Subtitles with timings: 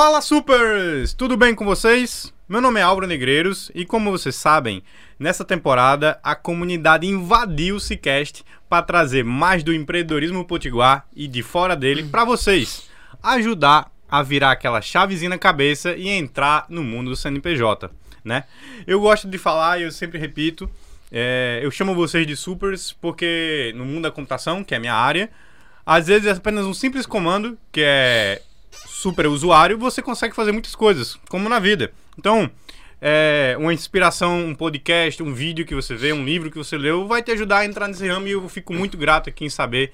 [0.00, 1.12] Fala Supers!
[1.12, 2.32] Tudo bem com vocês?
[2.48, 4.80] Meu nome é Álvaro Negreiros e como vocês sabem,
[5.18, 11.42] nessa temporada a comunidade invadiu o Cicast para trazer mais do empreendedorismo potiguar e de
[11.42, 12.88] fora dele para vocês,
[13.20, 17.90] ajudar a virar aquela chavezinha na cabeça e entrar no mundo do CNPJ,
[18.22, 18.44] né?
[18.86, 20.70] Eu gosto de falar e eu sempre repito,
[21.10, 24.94] é, eu chamo vocês de Supers porque no mundo da computação, que é a minha
[24.94, 25.28] área,
[25.84, 30.74] às vezes é apenas um simples comando, que é super usuário, você consegue fazer muitas
[30.74, 31.92] coisas, como na vida.
[32.18, 32.50] Então,
[33.00, 37.06] é, uma inspiração, um podcast, um vídeo que você vê, um livro que você leu,
[37.06, 39.92] vai te ajudar a entrar nesse ramo e eu fico muito grato aqui em saber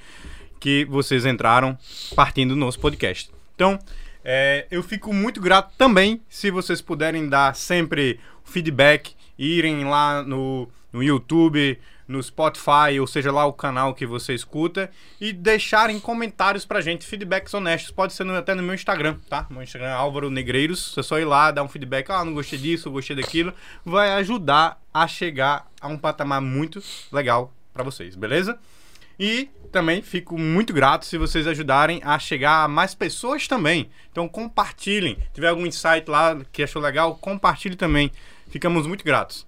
[0.59, 1.77] que vocês entraram
[2.15, 3.31] partindo do nosso podcast.
[3.55, 3.79] Então,
[4.25, 10.67] é, eu fico muito grato também se vocês puderem dar sempre feedback, irem lá no,
[10.93, 14.91] no YouTube, no Spotify, ou seja lá o canal que você escuta,
[15.21, 17.91] e deixarem comentários pra gente, feedbacks honestos.
[17.91, 19.47] Pode ser no, até no meu Instagram, tá?
[19.51, 20.97] Meu Instagram é Álvaro Negreiros.
[20.97, 22.11] É só ir lá, dar um feedback.
[22.11, 23.53] Ah, não gostei disso, gostei daquilo.
[23.85, 28.59] Vai ajudar a chegar a um patamar muito legal para vocês, beleza?
[29.19, 33.91] E também fico muito grato se vocês ajudarem a chegar a mais pessoas também.
[34.11, 35.17] Então compartilhem.
[35.17, 38.11] Se tiver algum insight lá que achou legal, compartilhe também.
[38.49, 39.47] Ficamos muito gratos.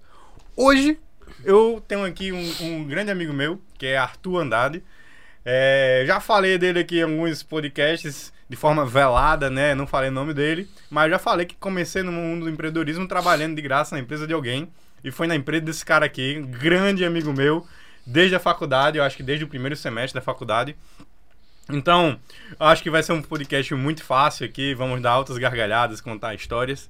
[0.55, 0.99] Hoje
[1.47, 4.83] eu tenho aqui um, um grande amigo meu, que é Arthur Andrade.
[5.45, 9.73] É, já falei dele aqui em alguns podcasts de forma velada, né?
[9.73, 13.55] Não falei o nome dele, mas já falei que comecei no mundo do empreendedorismo trabalhando
[13.55, 14.67] de graça na empresa de alguém.
[15.01, 17.65] E foi na empresa desse cara aqui, grande amigo meu,
[18.05, 20.75] desde a faculdade, eu acho que desde o primeiro semestre da faculdade.
[21.69, 22.19] Então,
[22.59, 24.73] acho que vai ser um podcast muito fácil aqui.
[24.73, 26.89] Vamos dar altas gargalhadas, contar histórias.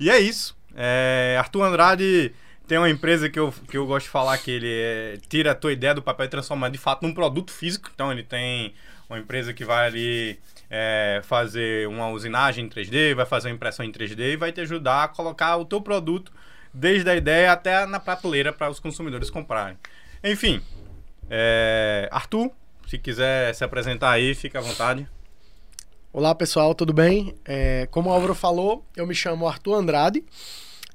[0.00, 0.56] E é isso.
[0.74, 2.32] É, Arthur Andrade
[2.72, 5.54] tem uma empresa que eu, que eu gosto de falar que ele é, tira a
[5.54, 7.90] tua ideia do papel e transforma de fato num produto físico.
[7.94, 8.72] Então ele tem
[9.10, 10.38] uma empresa que vai ali
[10.70, 14.62] é, fazer uma usinagem em 3D, vai fazer uma impressão em 3D e vai te
[14.62, 16.32] ajudar a colocar o teu produto
[16.72, 19.76] desde a ideia até na prateleira para os consumidores comprarem.
[20.24, 20.62] Enfim,
[21.28, 22.50] é, Arthur,
[22.86, 25.06] se quiser se apresentar aí, fica à vontade.
[26.10, 27.34] Olá pessoal, tudo bem?
[27.44, 30.24] É, como o Álvaro falou, eu me chamo Arthur Andrade.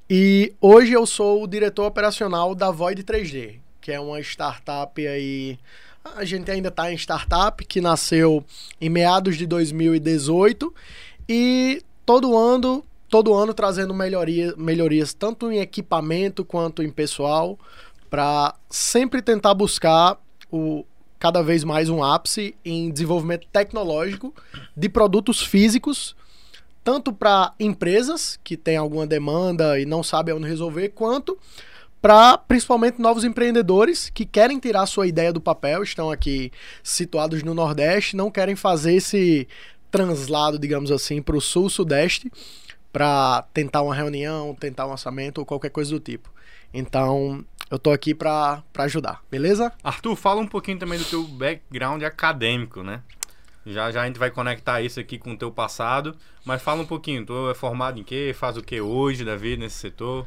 [0.09, 5.59] E hoje eu sou o diretor operacional da Void 3D, que é uma startup aí.
[6.16, 8.41] A gente ainda está em startup, que nasceu
[8.79, 10.73] em meados de 2018
[11.28, 17.59] e todo ano, todo ano trazendo melhoria, melhorias tanto em equipamento quanto em pessoal,
[18.09, 20.17] para sempre tentar buscar
[20.50, 20.85] o,
[21.19, 24.34] cada vez mais um ápice em desenvolvimento tecnológico
[24.73, 26.16] de produtos físicos
[26.88, 31.38] tanto para empresas que têm alguma demanda e não sabem onde resolver, quanto
[32.02, 36.50] para principalmente novos empreendedores que querem tirar sua ideia do papel, estão aqui
[36.81, 39.50] situados no Nordeste, não querem fazer esse
[39.92, 42.31] translado, digamos assim, para o Sul-Sudeste
[42.94, 46.31] para tentar uma reunião, tentar um orçamento ou qualquer coisa do tipo.
[46.74, 49.74] Então, eu tô aqui para ajudar, beleza?
[49.84, 53.02] Arthur, fala um pouquinho também do teu background acadêmico, né?
[53.67, 56.85] Já já a gente vai conectar isso aqui com o teu passado, mas fala um
[56.85, 58.33] pouquinho, tu é formado em quê?
[58.38, 60.25] Faz o que hoje da vida nesse setor?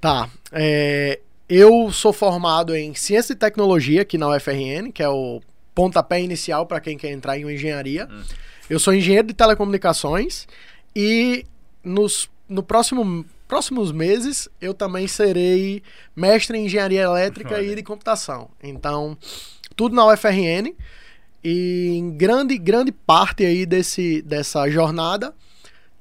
[0.00, 5.40] Tá, é, eu sou formado em Ciência e Tecnologia aqui na UFRN, que é o
[5.74, 8.08] pontapé inicial para quem quer entrar em engenharia.
[8.10, 8.22] Hum.
[8.68, 10.46] Eu sou engenheiro de telecomunicações
[10.94, 11.44] e
[11.82, 15.82] nos no próximo próximos meses eu também serei
[16.16, 17.62] mestre em engenharia elétrica Olha.
[17.62, 18.50] e de computação.
[18.62, 19.16] Então,
[19.76, 20.74] tudo na UFRN.
[21.44, 25.34] E em grande, grande parte aí desse, dessa jornada,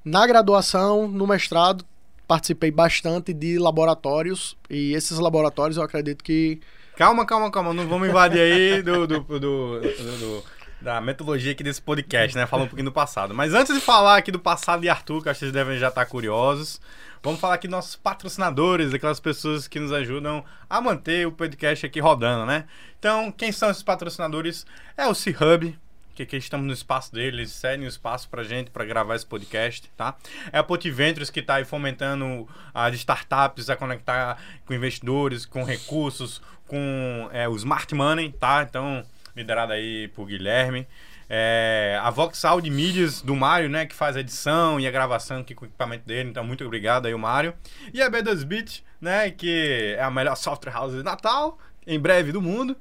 [0.05, 1.85] na graduação, no mestrado,
[2.27, 4.55] participei bastante de laboratórios.
[4.69, 6.61] E esses laboratórios eu acredito que.
[6.95, 7.73] Calma, calma, calma.
[7.73, 10.43] Não vamos invadir aí do, do, do, do
[10.81, 12.47] da metodologia aqui desse podcast, né?
[12.47, 13.33] Falar um pouquinho do passado.
[13.33, 15.89] Mas antes de falar aqui do passado de Arthur, que acho que vocês devem já
[15.89, 16.81] estar curiosos,
[17.23, 21.85] vamos falar aqui dos nossos patrocinadores, aquelas pessoas que nos ajudam a manter o podcast
[21.85, 22.65] aqui rodando, né?
[22.97, 24.65] Então, quem são esses patrocinadores?
[24.97, 25.77] É o C-Hub,
[26.15, 29.89] que aqui estamos no espaço deles, cedem o espaço pra gente para gravar esse podcast,
[29.95, 30.15] tá?
[30.51, 35.63] É a Poti Ventures que está aí fomentando as startups a conectar com investidores, com
[35.63, 38.65] recursos, com é, o Smart Money, tá?
[38.67, 40.87] Então, liderado aí por Guilherme.
[41.33, 45.39] É, a Voxal de mídias do Mário, né, que faz a edição e a gravação
[45.39, 47.53] aqui com o equipamento dele, então muito obrigado aí o Mário.
[47.93, 51.57] E a B2Bit, né, que é a melhor software house de Natal,
[51.87, 52.75] em breve do mundo.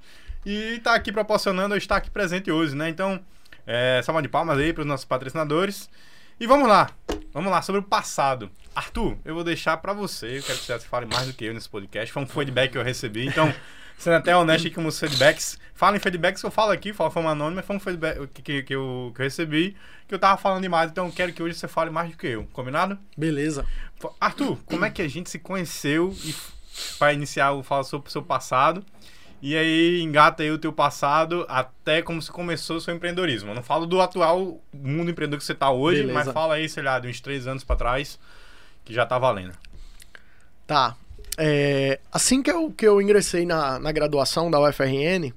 [0.44, 2.88] E está aqui proporcionando eu estar aqui presente hoje, né?
[2.88, 3.20] Então,
[3.64, 5.88] é, salva de palmas aí para os nossos patrocinadores.
[6.40, 6.90] E vamos lá,
[7.32, 8.50] vamos lá, sobre o passado.
[8.74, 11.54] Arthur, eu vou deixar para você, eu quero que você fale mais do que eu
[11.54, 12.12] nesse podcast.
[12.12, 13.54] Foi um feedback que eu recebi, então
[14.00, 15.58] Sendo até honesto aqui com os feedbacks.
[15.74, 18.62] Fala em feedbacks que eu falo aqui, fala forma anônima, foi um feedback que, que,
[18.62, 19.76] que, eu, que eu recebi,
[20.08, 22.26] que eu tava falando demais, então eu quero que hoje você fale mais do que
[22.26, 22.46] eu.
[22.50, 22.98] Combinado?
[23.14, 23.66] Beleza.
[24.18, 26.34] Arthur, como é que a gente se conheceu e
[26.98, 28.82] para iniciar o Fala sobre o seu passado?
[29.42, 33.50] E aí engata aí o teu passado até como se começou o seu empreendedorismo.
[33.50, 36.24] Eu não falo do atual mundo empreendedor que você tá hoje, Beleza.
[36.24, 38.18] mas fala aí, sei lá, de uns três anos para trás,
[38.82, 39.52] que já tá valendo.
[40.66, 40.96] Tá.
[41.38, 45.32] É, assim que eu, que eu ingressei na, na graduação da UFRN,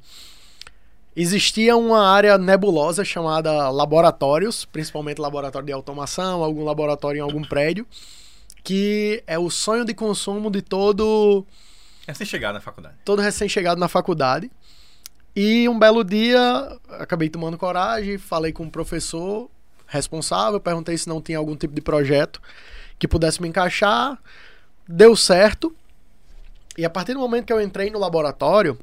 [1.16, 7.86] existia uma área nebulosa chamada laboratórios, principalmente laboratório de automação, algum laboratório em algum prédio,
[8.64, 11.46] que é o sonho de consumo de todo
[12.14, 12.96] sem chegar na faculdade.
[13.06, 14.52] todo recém-chegado na faculdade.
[15.36, 19.50] E um belo dia, acabei tomando coragem, falei com o professor
[19.88, 22.42] responsável, perguntei se não tinha algum tipo de projeto
[23.00, 24.20] que pudesse me encaixar.
[24.88, 25.76] Deu certo.
[26.78, 28.78] E a partir do momento que eu entrei no laboratório,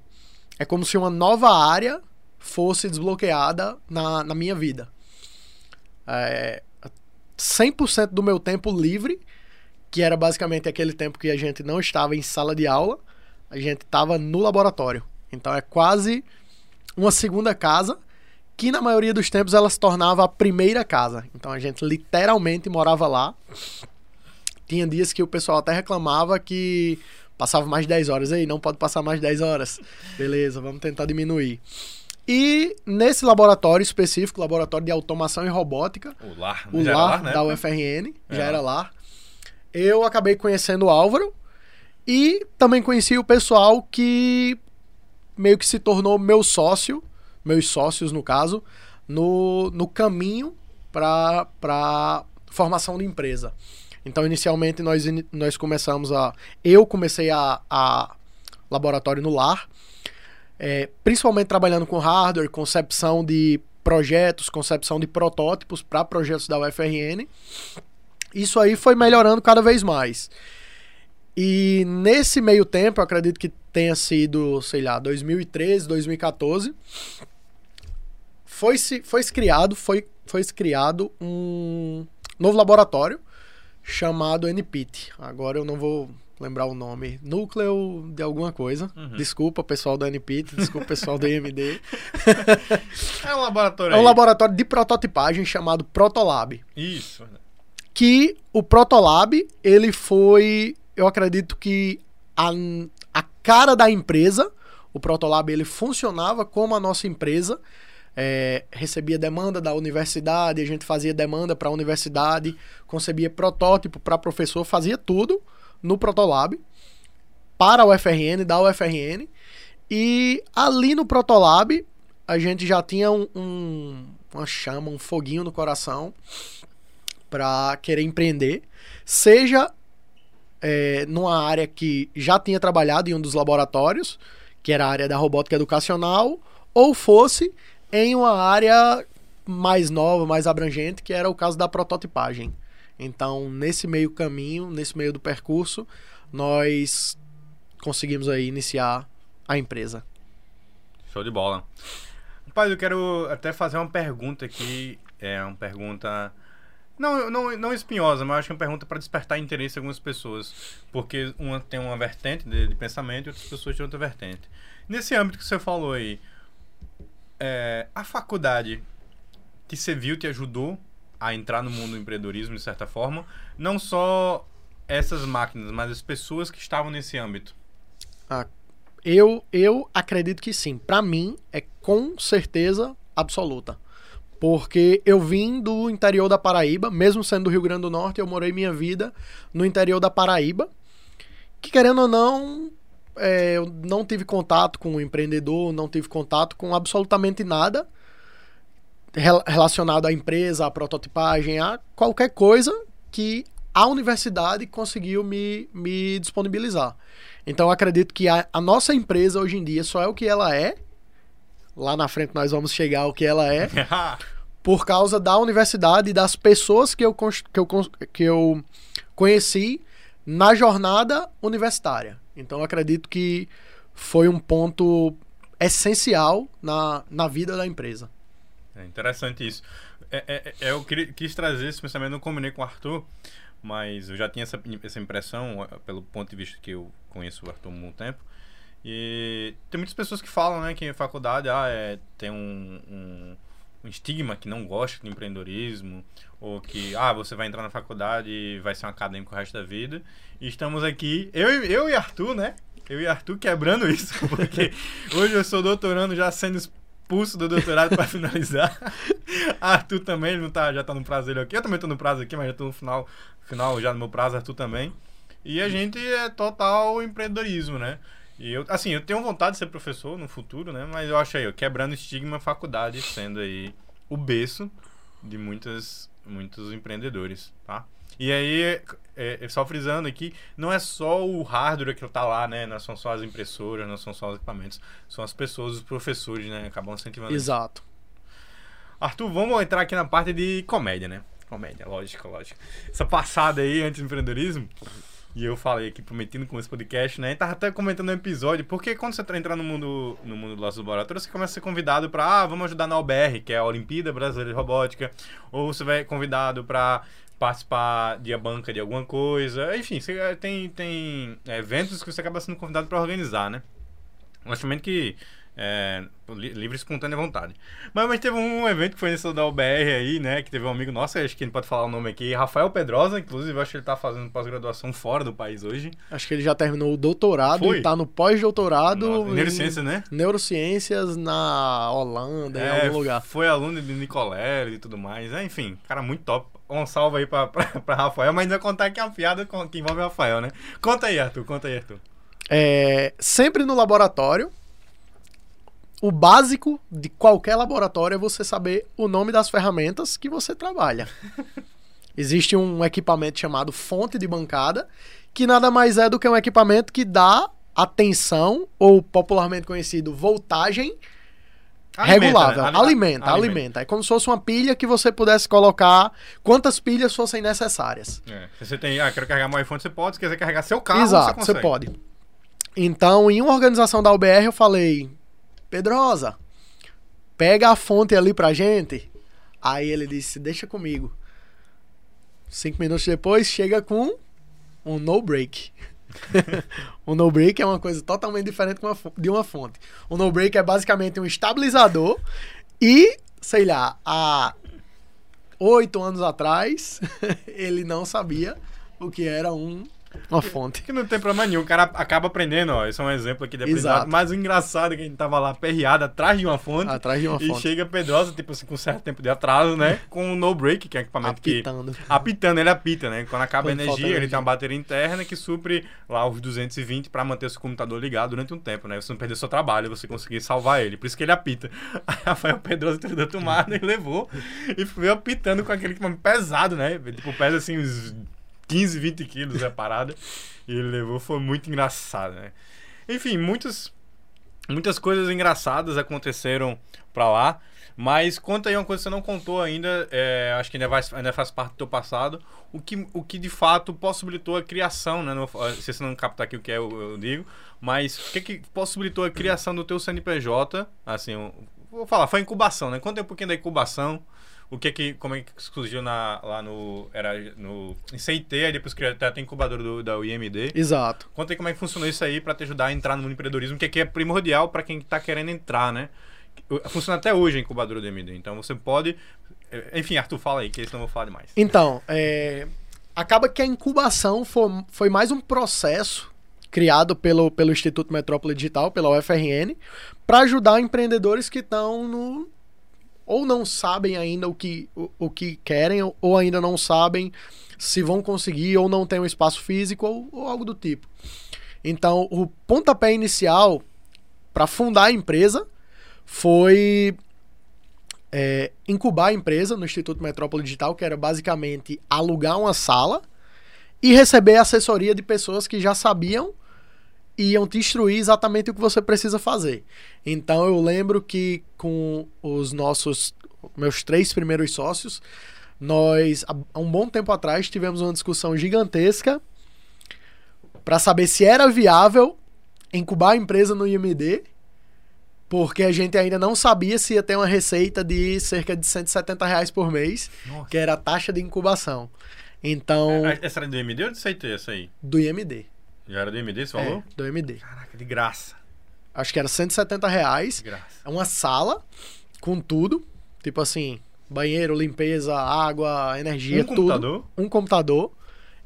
[0.59, 2.01] é como se uma nova área
[2.39, 4.89] fosse desbloqueada na, na minha vida.
[6.07, 6.63] É,
[7.37, 9.21] 100% do meu tempo livre,
[9.91, 12.99] que era basicamente aquele tempo que a gente não estava em sala de aula,
[13.51, 15.03] a gente estava no laboratório.
[15.33, 16.25] Então é quase
[16.97, 17.99] uma segunda casa,
[18.57, 21.27] que na maioria dos tempos ela se tornava a primeira casa.
[21.35, 23.35] Então a gente literalmente morava lá.
[24.67, 26.99] Tinha dias que o pessoal até reclamava que
[27.41, 28.31] passava mais de 10 horas.
[28.33, 29.81] Aí, não pode passar mais de 10 horas.
[30.19, 31.59] Beleza, vamos tentar diminuir.
[32.29, 37.23] E nesse laboratório específico, laboratório de automação e robótica, O lar, o já lar lar,
[37.23, 37.33] né?
[37.33, 38.47] da UFRN, já É.
[38.49, 38.91] era lá.
[39.73, 41.33] Eu acabei conhecendo o Álvaro
[42.07, 44.57] e também conheci o pessoal que
[45.37, 47.03] meio que se tornou meu sócio,
[47.45, 48.63] meus sócios no caso,
[49.09, 50.55] no, no caminho
[50.93, 53.53] para formação de empresa.
[54.05, 56.35] Então, inicialmente, nós, nós começamos a.
[56.65, 58.15] Eu comecei a, a
[58.71, 59.69] laboratório no lar,
[60.59, 67.27] é, principalmente trabalhando com hardware, concepção de projetos, concepção de protótipos para projetos da UFRN.
[68.35, 70.31] Isso aí foi melhorando cada vez mais.
[71.37, 76.75] E nesse meio tempo, eu acredito que tenha sido, sei lá, 2013, 2014,
[78.45, 82.07] foi se foi criado, foi foi criado um
[82.39, 83.19] novo laboratório
[83.83, 85.13] chamado NPIT.
[85.19, 87.19] Agora eu não vou lembrar o nome.
[87.23, 88.91] Núcleo de alguma coisa.
[88.97, 89.17] Uhum.
[89.17, 91.81] Desculpa, pessoal do NPIT, desculpa, pessoal do IMD.
[93.27, 94.05] É um laboratório É um aí.
[94.05, 96.61] laboratório de prototipagem chamado Protolab.
[96.77, 97.25] Isso.
[97.93, 102.01] Que o Protolab, ele foi, eu acredito que
[102.37, 102.51] a,
[103.13, 104.51] a cara da empresa,
[104.95, 107.61] o Protolab, ele funcionava como a nossa empresa,
[108.17, 114.19] é, recebia demanda da universidade, a gente fazia demanda para a universidade, concebia protótipo para
[114.19, 115.41] professor, fazia tudo
[115.83, 116.59] no Protolab
[117.57, 119.29] para a UFRN, da UFRN.
[119.91, 121.85] E ali no Protolab,
[122.27, 126.15] a gente já tinha um, um- uma chama, um foguinho no coração
[127.29, 128.63] para querer empreender,
[129.05, 129.71] seja
[130.63, 134.19] é, numa área que já tinha trabalhado em um dos laboratórios,
[134.63, 136.39] que era a área da robótica educacional,
[136.75, 137.53] ou fosse
[137.93, 139.07] em uma área
[139.47, 142.55] mais nova, mais abrangente, que era o caso da prototipagem.
[142.99, 145.87] Então, nesse meio caminho, nesse meio do percurso,
[146.33, 147.19] nós
[147.83, 149.09] conseguimos aí iniciar
[149.49, 150.05] a empresa.
[151.13, 151.65] Show de bola.
[152.47, 154.99] Rapaz, eu quero até fazer uma pergunta aqui.
[155.19, 156.33] É uma pergunta.
[156.99, 159.99] Não, não, não espinhosa, mas acho que é uma pergunta para despertar interesse em algumas
[159.99, 160.83] pessoas.
[160.93, 164.43] Porque uma tem uma vertente de, de pensamento e outras pessoas têm outra vertente.
[164.89, 166.21] Nesse âmbito que você falou aí,
[167.41, 168.83] é, a faculdade
[169.67, 170.79] que você viu te ajudou
[171.19, 174.47] a entrar no mundo do empreendedorismo, de certa forma, não só
[174.87, 177.55] essas máquinas, mas as pessoas que estavam nesse âmbito.
[179.05, 180.77] Eu, eu acredito que sim.
[180.77, 183.79] Pra mim, é com certeza absoluta.
[184.39, 188.27] Porque eu vim do interior da Paraíba, mesmo sendo do Rio Grande do Norte, eu
[188.27, 189.13] morei minha vida
[189.53, 190.69] no interior da Paraíba.
[191.61, 192.71] Que querendo ou não,
[193.21, 197.87] é, eu não tive contato com o empreendedor, não tive contato com absolutamente nada
[199.15, 202.73] rel- relacionado à empresa, à prototipagem, a qualquer coisa
[203.11, 206.97] que a universidade conseguiu me, me disponibilizar.
[207.47, 210.55] Então acredito que a, a nossa empresa hoje em dia só é o que ela
[210.55, 210.77] é.
[211.77, 213.69] Lá na frente nós vamos chegar ao que ela é.
[214.63, 217.67] por causa da universidade e das pessoas que eu, que eu,
[218.13, 218.63] que eu
[219.15, 219.81] conheci
[220.27, 222.20] na jornada universitária.
[222.37, 223.49] Então acredito que
[223.95, 225.15] foi um ponto
[225.59, 228.11] essencial na, na vida da empresa.
[228.75, 229.63] É interessante isso.
[230.11, 230.85] É, é- é- eu
[231.15, 233.05] quis trazer esse pensamento, não combinei com o Arthur,
[233.63, 237.45] mas eu já tinha essa, essa impressão, eh, pelo ponto de vista que eu conheço
[237.47, 238.19] o Arthur há muito tempo.
[238.85, 243.37] E tem muitas pessoas que falam, né, que a faculdade ah, é, tem um, um,
[243.85, 246.05] um estigma que não gosta de empreendedorismo,
[246.41, 249.55] ou que ah, você vai entrar na faculdade e vai ser um acadêmico o resto
[249.55, 250.03] da vida.
[250.41, 252.55] E estamos aqui, eu, eu e Arthur, né?
[252.89, 254.73] Eu e Arthur quebrando isso, porque
[255.15, 258.77] hoje eu sou doutorando já sendo expulso do doutorado para finalizar.
[259.61, 261.57] Arthur também, ele não tá, já tá no prazo dele aqui.
[261.57, 263.09] Eu também tô no prazo aqui, mas já tô no final,
[263.43, 264.93] final já no meu prazo, Arthur também.
[265.45, 267.99] E a gente é total empreendedorismo, né?
[268.41, 270.89] E eu, assim, eu tenho vontade de ser professor no futuro, né?
[270.91, 273.75] Mas eu acho aí, quebrando estigma, faculdade sendo aí
[274.09, 274.71] o berço
[275.23, 277.85] de muitas, muitos empreendedores, tá?
[278.19, 278.63] E aí,
[279.15, 282.65] é, é, só frisando aqui, não é só o hardware que tá lá, né?
[282.67, 284.81] Não são só as impressoras, não são só os equipamentos.
[285.07, 286.67] São as pessoas, os professores, né?
[286.67, 287.35] Acabam incentivando.
[287.35, 287.83] Exato.
[288.99, 291.23] Arthur, vamos entrar aqui na parte de comédia, né?
[291.47, 292.59] Comédia, lógico, lógico.
[292.89, 294.67] Essa passada aí, antes do empreendedorismo,
[295.35, 297.33] e eu falei aqui, prometendo com esse podcast, né?
[297.33, 300.61] E tava até comentando no episódio, porque quando você entrar no mundo, no mundo do
[300.61, 303.59] nosso laboratório, você começa a ser convidado para, ah, vamos ajudar na OBR, que é
[303.59, 305.11] a Olimpíada Brasileira de Robótica,
[305.53, 307.03] ou você vai convidado para
[307.39, 312.13] participar de a banca de alguma coisa, enfim, você eh, tem, tem é, eventos que
[312.13, 313.63] você acaba sendo convidado para organizar, né?
[314.45, 315.17] Logicamente que
[315.63, 317.55] é, livre, espontânea vontade.
[317.93, 320.43] Mas, mas teve um evento que foi nesse da UBR aí, né?
[320.43, 323.19] Que teve um amigo nosso, acho que ele pode falar o nome aqui, Rafael Pedrosa,
[323.19, 325.91] inclusive, acho que ele tá fazendo pós-graduação fora do país hoje.
[326.11, 327.79] Acho que ele já terminou o doutorado foi?
[327.79, 329.27] e tá no pós-doutorado.
[329.27, 330.03] Neurociências, né?
[330.11, 333.21] Neurociências na Holanda, é, em algum lugar.
[333.21, 335.31] Foi aluno de Nicolério e tudo mais.
[335.31, 336.59] É, enfim, cara muito top.
[336.71, 339.79] Um salve aí pra, pra, pra Rafael, mas ainda contar que é uma piada que
[339.79, 340.51] envolve o Rafael, né?
[340.81, 341.99] Conta aí, Arthur, conta aí, Arthur.
[342.49, 344.51] É, sempre no laboratório,
[346.01, 351.09] o básico de qualquer laboratório é você saber o nome das ferramentas que você trabalha.
[352.17, 354.89] Existe um equipamento chamado fonte de bancada,
[355.33, 360.97] que nada mais é do que um equipamento que dá atenção, ou popularmente conhecido voltagem,
[361.97, 362.63] Alimenta, regulável.
[362.63, 362.69] Né?
[362.69, 367.15] Alimenta, alimenta, alimenta, É como se fosse uma pilha que você pudesse colocar quantas pilhas
[367.15, 368.23] fossem necessárias.
[368.29, 368.49] É.
[368.59, 370.17] Se você tem, ah, quero carregar meu iPhone, você pode.
[370.17, 371.91] Se quiser carregar seu carro, Exato, você, você pode.
[372.77, 375.11] Então, em uma organização da UBR, eu falei,
[375.71, 376.37] Pedrosa,
[377.39, 379.11] pega a fonte ali pra gente.
[379.63, 381.15] Aí ele disse, deixa comigo.
[382.49, 384.19] Cinco minutos depois, chega com
[384.85, 385.71] um no break.
[387.07, 388.81] o no break é uma coisa totalmente diferente
[389.17, 389.79] de uma fonte.
[390.09, 392.19] O no break é basicamente um estabilizador
[392.81, 394.55] e, sei lá, há
[395.61, 397.01] oito anos atrás
[397.47, 398.57] ele não sabia
[398.99, 399.87] o que era um
[400.31, 400.83] uma fonte.
[400.83, 401.63] Que não tem problema nenhum.
[401.63, 402.87] O cara acaba aprendendo, ó.
[402.87, 404.11] Esse é um exemplo aqui de aprendizado.
[404.11, 406.91] Mas o engraçado é que a gente tava lá perreado atrás de uma fonte.
[406.91, 407.59] Atrás de uma e fonte.
[407.59, 410.01] E chega Pedrosa, tipo assim, com certo tempo de atraso, né?
[410.11, 411.93] Com o no break, que é equipamento Apitando.
[411.93, 411.99] que.
[412.09, 413.25] Apitando, ele apita, né?
[413.29, 417.11] Quando acaba Quando a energia, ele tem uma bateria interna que supre lá os 220
[417.11, 419.01] para manter o seu computador ligado durante um tempo, né?
[419.01, 420.97] Você não perder seu trabalho, você conseguir salvar ele.
[420.97, 421.71] Por isso que ele apita.
[422.07, 424.29] Aí Rafael Pedrosa tirou da tomada e levou.
[424.77, 426.99] E veio apitando com aquele equipamento pesado, né?
[426.99, 428.15] Tipo, pesa assim uns
[428.71, 430.15] 15, 20 quilos a parada.
[430.67, 432.53] e ele levou, foi muito engraçado, né?
[433.09, 433.93] Enfim, muitas,
[434.69, 436.79] muitas coisas engraçadas aconteceram
[437.13, 437.61] pra lá.
[437.97, 441.03] Mas conta aí uma coisa que você não contou ainda, é, acho que ainda, vai,
[441.13, 442.41] ainda faz parte do teu passado,
[442.73, 445.35] o que, o que de fato possibilitou a criação, né?
[445.35, 447.45] No, se você não captar aqui o que é, eu, eu digo,
[447.79, 451.53] mas o que, que possibilitou a criação do teu CNPJ, assim,
[451.91, 452.99] vou falar, foi incubação, né?
[452.99, 454.23] Conta um pouquinho da incubação,
[454.71, 458.73] o que que como é que surgiu na, lá no era no em CIT, aí
[458.73, 460.73] depois criou até a incubadora do, da UIMD.
[460.75, 461.29] Exato.
[461.35, 463.31] Conta aí como é que funcionou isso aí para te ajudar a entrar no mundo
[463.31, 466.09] do empreendedorismo, que aqui é primordial para quem está querendo entrar, né?
[466.89, 468.35] Funciona até hoje a incubadora do UIMD.
[468.35, 469.17] Então você pode
[469.71, 471.51] eh, enfim, Arthur, fala aí, que senão eu vou falar demais.
[471.57, 472.67] Então, é,
[473.15, 476.31] acaba que a incubação foi, foi mais um processo
[476.71, 479.75] criado pelo, pelo Instituto Metrópole Digital, pela UFRN,
[480.27, 482.49] para ajudar empreendedores que estão no,
[483.31, 487.33] ou não sabem ainda o que, o, o que querem, ou ainda não sabem
[487.79, 491.07] se vão conseguir, ou não tem um espaço físico, ou, ou algo do tipo.
[491.85, 493.81] Então, o pontapé inicial
[494.53, 495.65] para fundar a empresa
[496.27, 497.17] foi
[498.33, 503.23] é, incubar a empresa no Instituto Metrópole Digital, que era basicamente alugar uma sala
[504.03, 506.53] e receber assessoria de pessoas que já sabiam
[507.41, 509.83] e iam te instruir exatamente o que você precisa fazer.
[510.27, 513.35] Então eu lembro que com os nossos
[513.75, 515.23] meus três primeiros sócios,
[515.81, 519.41] nós há um bom tempo atrás tivemos uma discussão gigantesca
[520.85, 522.37] para saber se era viável
[522.93, 524.43] incubar a empresa no IMD,
[525.49, 529.47] porque a gente ainda não sabia se ia ter uma receita de cerca de 170
[529.47, 530.69] reais por mês, Nossa.
[530.69, 532.11] que era a taxa de incubação.
[532.63, 533.27] Então.
[533.27, 534.91] É, era do IMD ou do CIT essa aí?
[535.03, 535.70] Do IMD.
[536.11, 536.99] Já era do MD, você falou?
[536.99, 537.55] É, do MD.
[537.55, 538.57] Caraca, de graça.
[539.15, 540.61] acho que era 170 reais.
[540.61, 540.85] Graça.
[541.05, 541.85] É uma sala
[542.41, 543.07] com tudo.
[543.43, 546.77] Tipo assim, banheiro, limpeza, água, energia, Um tudo.
[546.77, 547.25] computador?
[547.39, 548.13] Um computador.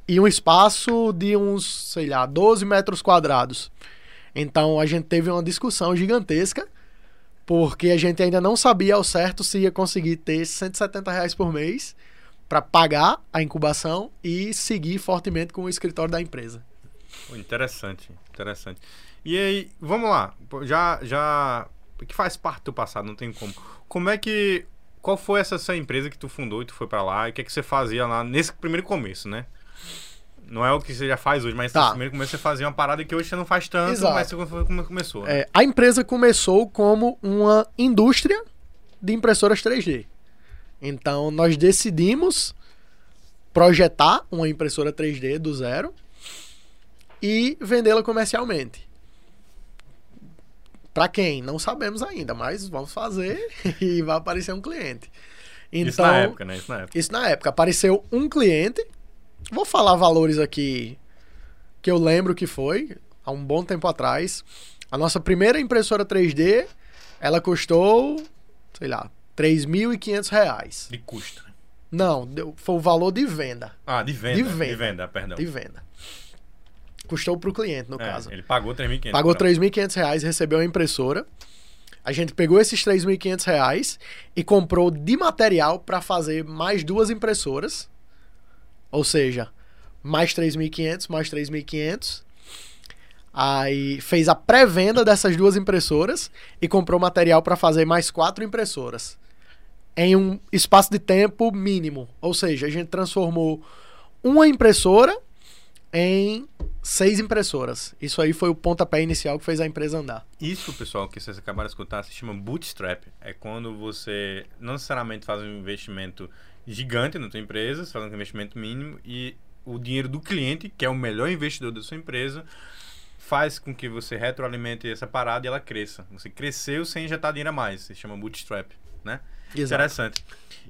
[0.08, 3.70] E um espaço de uns, sei lá, 12 metros quadrados.
[4.34, 6.66] Então a gente teve uma discussão gigantesca.
[7.46, 11.52] Porque a gente ainda não sabia ao certo se ia conseguir ter 170 reais por
[11.52, 11.94] mês
[12.48, 16.64] para pagar a incubação e seguir fortemente com o escritório da empresa.
[17.32, 18.80] Interessante, interessante.
[19.24, 20.34] E aí, vamos lá.
[20.62, 21.66] Já, já,
[22.06, 23.52] que faz parte do passado, não tem como.
[23.88, 24.66] Como é que,
[25.00, 27.28] qual foi essa sua empresa que tu fundou e tu foi pra lá?
[27.28, 29.46] E o que é que você fazia lá nesse primeiro começo, né?
[30.46, 31.80] Não é o que você já faz hoje, mas Tá.
[31.80, 34.12] nesse primeiro começo você fazia uma parada que hoje você não faz tanto, Exato.
[34.14, 35.24] mas você foi como começou.
[35.24, 35.40] né?
[35.40, 38.44] É, a empresa começou como uma indústria
[39.00, 40.04] de impressoras 3D.
[40.82, 42.54] Então nós decidimos
[43.54, 45.94] projetar uma impressora 3D do zero
[47.22, 48.88] e vendê-la comercialmente.
[50.92, 51.42] Para quem?
[51.42, 53.38] Não sabemos ainda, mas vamos fazer
[53.80, 55.10] e vai aparecer um cliente.
[55.72, 56.56] Então, Isso na época, né?
[56.56, 56.98] Isso na época.
[56.98, 57.50] isso na época.
[57.50, 58.84] Apareceu um cliente.
[59.50, 60.96] Vou falar valores aqui
[61.82, 64.44] que eu lembro que foi há um bom tempo atrás.
[64.90, 66.66] A nossa primeira impressora 3D,
[67.20, 68.22] ela custou,
[68.78, 70.86] sei lá, 3.500 reais.
[70.88, 71.42] De custo.
[71.44, 71.50] né?
[71.90, 73.72] Não, foi o valor de venda.
[73.84, 74.36] Ah, de venda.
[74.36, 74.76] De De venda.
[74.76, 75.36] venda, perdão.
[75.36, 75.82] De venda.
[77.06, 78.30] Custou pro cliente, no É, caso.
[78.32, 79.12] Ele pagou 3.500.
[79.12, 81.26] Pagou pra- 3.500 reais, recebeu a impressora.
[82.04, 83.98] A gente pegou esses 3.500 reais
[84.36, 87.88] e comprou de material para fazer mais duas impressoras.
[88.90, 89.48] Ou seja,
[90.02, 92.22] mais 3.500, mais 3.500.
[93.32, 96.30] Aí fez a pré-venda dessas duas impressoras
[96.62, 99.18] e comprou material para fazer mais quatro impressoras.
[99.96, 102.08] Em um espaço de tempo mínimo.
[102.20, 103.60] Ou seja, a gente transformou
[104.22, 105.16] uma impressora
[105.94, 106.48] em
[106.82, 107.94] seis impressoras.
[108.02, 110.26] Isso aí foi o pontapé inicial que fez a empresa andar.
[110.40, 113.04] Isso, pessoal, que vocês acabaram de escutar, se chama bootstrap.
[113.20, 116.28] É quando você não necessariamente faz um investimento
[116.66, 120.84] gigante na tua empresa, você faz um investimento mínimo e o dinheiro do cliente, que
[120.84, 122.44] é o melhor investidor da sua empresa,
[123.16, 126.04] faz com que você retroalimente essa parada e ela cresça.
[126.10, 127.82] Você cresceu sem injetar dinheiro a mais.
[127.82, 128.72] Se chama bootstrap,
[129.04, 129.20] né?
[129.54, 130.24] Interessante.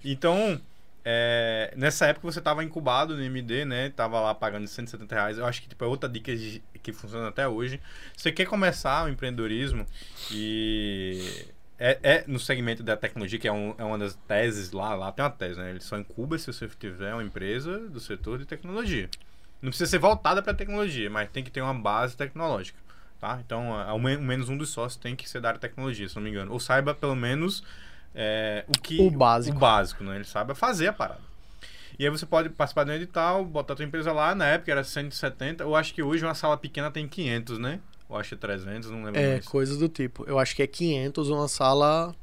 [0.05, 0.61] Então,
[1.05, 3.91] é, nessa época você estava incubado no MD, né?
[3.91, 5.39] Tava lá pagando 170 reais.
[5.39, 6.33] Eu acho que tipo, é outra dica
[6.83, 7.81] que funciona até hoje.
[8.17, 9.87] Você quer começar o empreendedorismo
[10.31, 11.47] e
[11.79, 15.13] é, é no segmento da tecnologia, que é, um- é uma das teses lá, lá
[15.13, 15.71] tem uma tese, né?
[15.71, 19.09] Ele só incuba se você tiver uma empresa do setor de tecnologia.
[19.61, 22.79] Não precisa ser voltada para tecnologia, mas tem que ter uma base tecnológica.
[23.21, 23.41] Tá?
[23.45, 26.15] Então, ao men- menos um dos sócios tem que ser da área de tecnologia, se
[26.17, 26.53] não me engano.
[26.53, 27.63] Ou saiba pelo menos
[28.15, 29.57] é, o que O básico.
[29.57, 30.17] o básico, né?
[30.17, 31.21] Ele sabe fazer a parada.
[31.99, 34.71] E aí você pode participar de um edital, botar a tua empresa lá, na época
[34.73, 37.79] era 170, eu acho que hoje uma sala pequena tem 500, né?
[38.11, 39.47] Eu acho que é 300, não lembro É, mais.
[39.47, 40.25] coisas do tipo.
[40.27, 42.15] Eu acho que é 500 uma sala.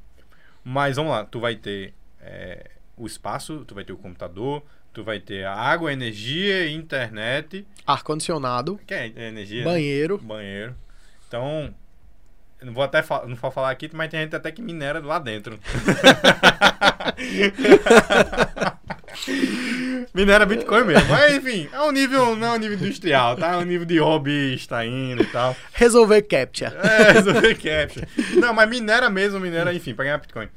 [0.63, 4.62] Mas vamos lá, tu vai ter é, o espaço, tu vai ter o computador,
[4.93, 9.71] tu vai ter a água, energia, internet, ar-condicionado, que é energia, né?
[9.71, 10.17] banheiro.
[10.17, 10.75] banheiro.
[11.27, 11.73] Então,
[12.63, 15.58] não vou até não vou falar aqui, mas tem gente até que minera lá dentro.
[20.13, 21.10] minera Bitcoin mesmo.
[21.10, 23.54] Mas enfim, é um nível, não é um nível industrial, tá?
[23.54, 25.56] É um nível de hobbyista indo e tal.
[25.74, 26.67] Resolver captcha.
[26.84, 28.08] É, resolver capture.
[28.39, 30.50] Não, mas minera mesmo, minera, enfim, pra ganhar Bitcoin.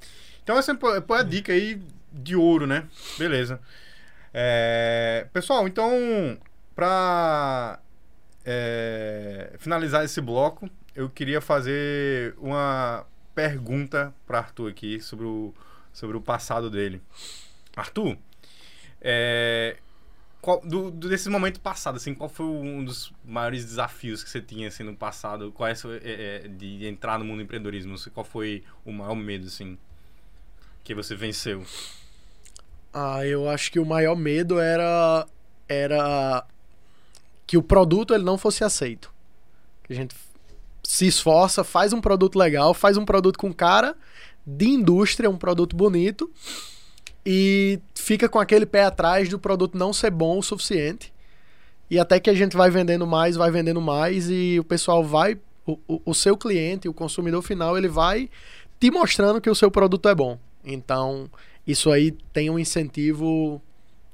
[0.42, 1.80] Então essa é a dica aí
[2.12, 2.84] de ouro, né?
[3.18, 3.60] Beleza.
[4.32, 6.38] É, pessoal, então,
[6.74, 7.78] pra
[8.44, 15.52] é, finalizar esse bloco, eu queria fazer uma pergunta para Arthur aqui sobre o,
[15.92, 17.02] sobre o passado dele.
[17.76, 18.16] Arthur,
[19.00, 19.76] é,
[20.40, 24.40] qual, do, do- desse momento passado, assim, qual foi um dos maiores desafios que você
[24.40, 25.52] tinha assim, no passado?
[25.52, 27.96] Qual é, é, é, de entrar no mundo do empreendedorismo?
[28.12, 29.78] Qual foi o maior medo, assim,
[30.84, 31.64] que você venceu?
[32.92, 35.26] Ah, eu acho que o maior medo era
[35.68, 36.46] era
[37.46, 39.12] que o produto ele não fosse aceito.
[39.84, 40.14] Que a gente
[40.84, 43.96] se esforça, faz um produto legal, faz um produto com cara
[44.46, 46.30] de indústria, um produto bonito
[47.24, 51.12] e fica com aquele pé atrás do produto não ser bom o suficiente.
[51.90, 55.38] E até que a gente vai vendendo mais, vai vendendo mais e o pessoal vai
[55.66, 58.28] o, o, o seu cliente, o consumidor final, ele vai
[58.78, 60.38] te mostrando que o seu produto é bom.
[60.64, 61.30] Então,
[61.66, 63.60] isso aí tem um incentivo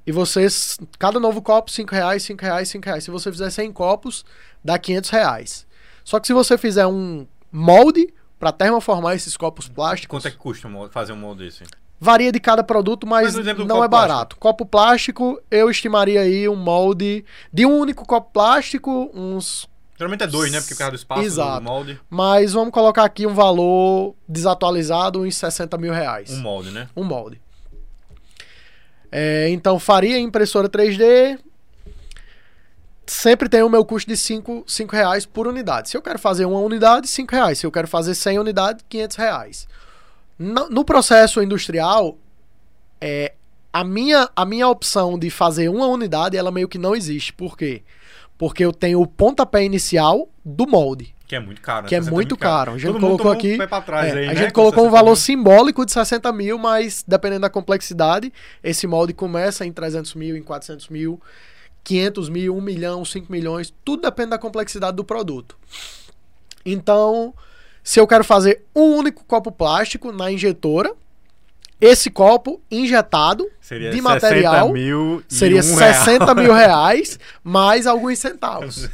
[0.04, 3.04] E vocês, cada novo copo, 5 reais, 5 reais, 5 reais.
[3.04, 4.24] Se você fizer 100 copos,
[4.64, 5.66] dá 500 reais.
[6.02, 10.18] Só que se você fizer um molde para termoformar esses copos plásticos...
[10.18, 11.64] Quanto é que custa fazer um molde desse?
[12.00, 14.36] Varia de cada produto, mas, mas não é barato.
[14.36, 14.40] Plástico.
[14.40, 19.68] Copo plástico, eu estimaria aí um molde de um único copo plástico, uns
[20.00, 20.58] Geralmente é dois, né?
[20.60, 21.60] Porque por causa do espaço Exato.
[21.60, 22.00] do molde.
[22.08, 26.30] Mas vamos colocar aqui um valor desatualizado, uns 60 mil reais.
[26.30, 26.88] Um molde, né?
[26.96, 27.38] Um molde.
[29.12, 31.38] É, então faria impressora 3D.
[33.10, 35.90] Sempre tem o meu custo de 5 reais por unidade.
[35.90, 37.58] Se eu quero fazer uma unidade, 5 reais.
[37.58, 39.68] Se eu quero fazer 100 unidades, 500 reais.
[40.38, 42.16] No, no processo industrial,
[43.00, 43.32] é,
[43.72, 47.32] a, minha, a minha opção de fazer uma unidade, ela meio que não existe.
[47.32, 47.82] Por quê?
[48.38, 51.12] Porque eu tenho o pontapé inicial do molde.
[51.26, 51.82] Que é muito caro.
[51.82, 51.88] Né?
[51.88, 52.74] Que é muito caro.
[52.74, 53.58] A gente Todo colocou aqui.
[53.58, 54.36] Um é, aí, a né?
[54.36, 55.16] gente colocou um valor mil.
[55.16, 60.42] simbólico de 60 mil, mas dependendo da complexidade, esse molde começa em 300 mil, em
[60.44, 61.20] 400 mil.
[61.84, 65.56] 500 mil, 1 milhão, 5 milhões, tudo depende da complexidade do produto.
[66.64, 67.34] Então,
[67.82, 70.94] se eu quero fazer um único copo plástico na injetora,
[71.80, 76.36] esse copo injetado Seria de material mil seria um 60 real.
[76.36, 78.88] mil reais mais alguns centavos.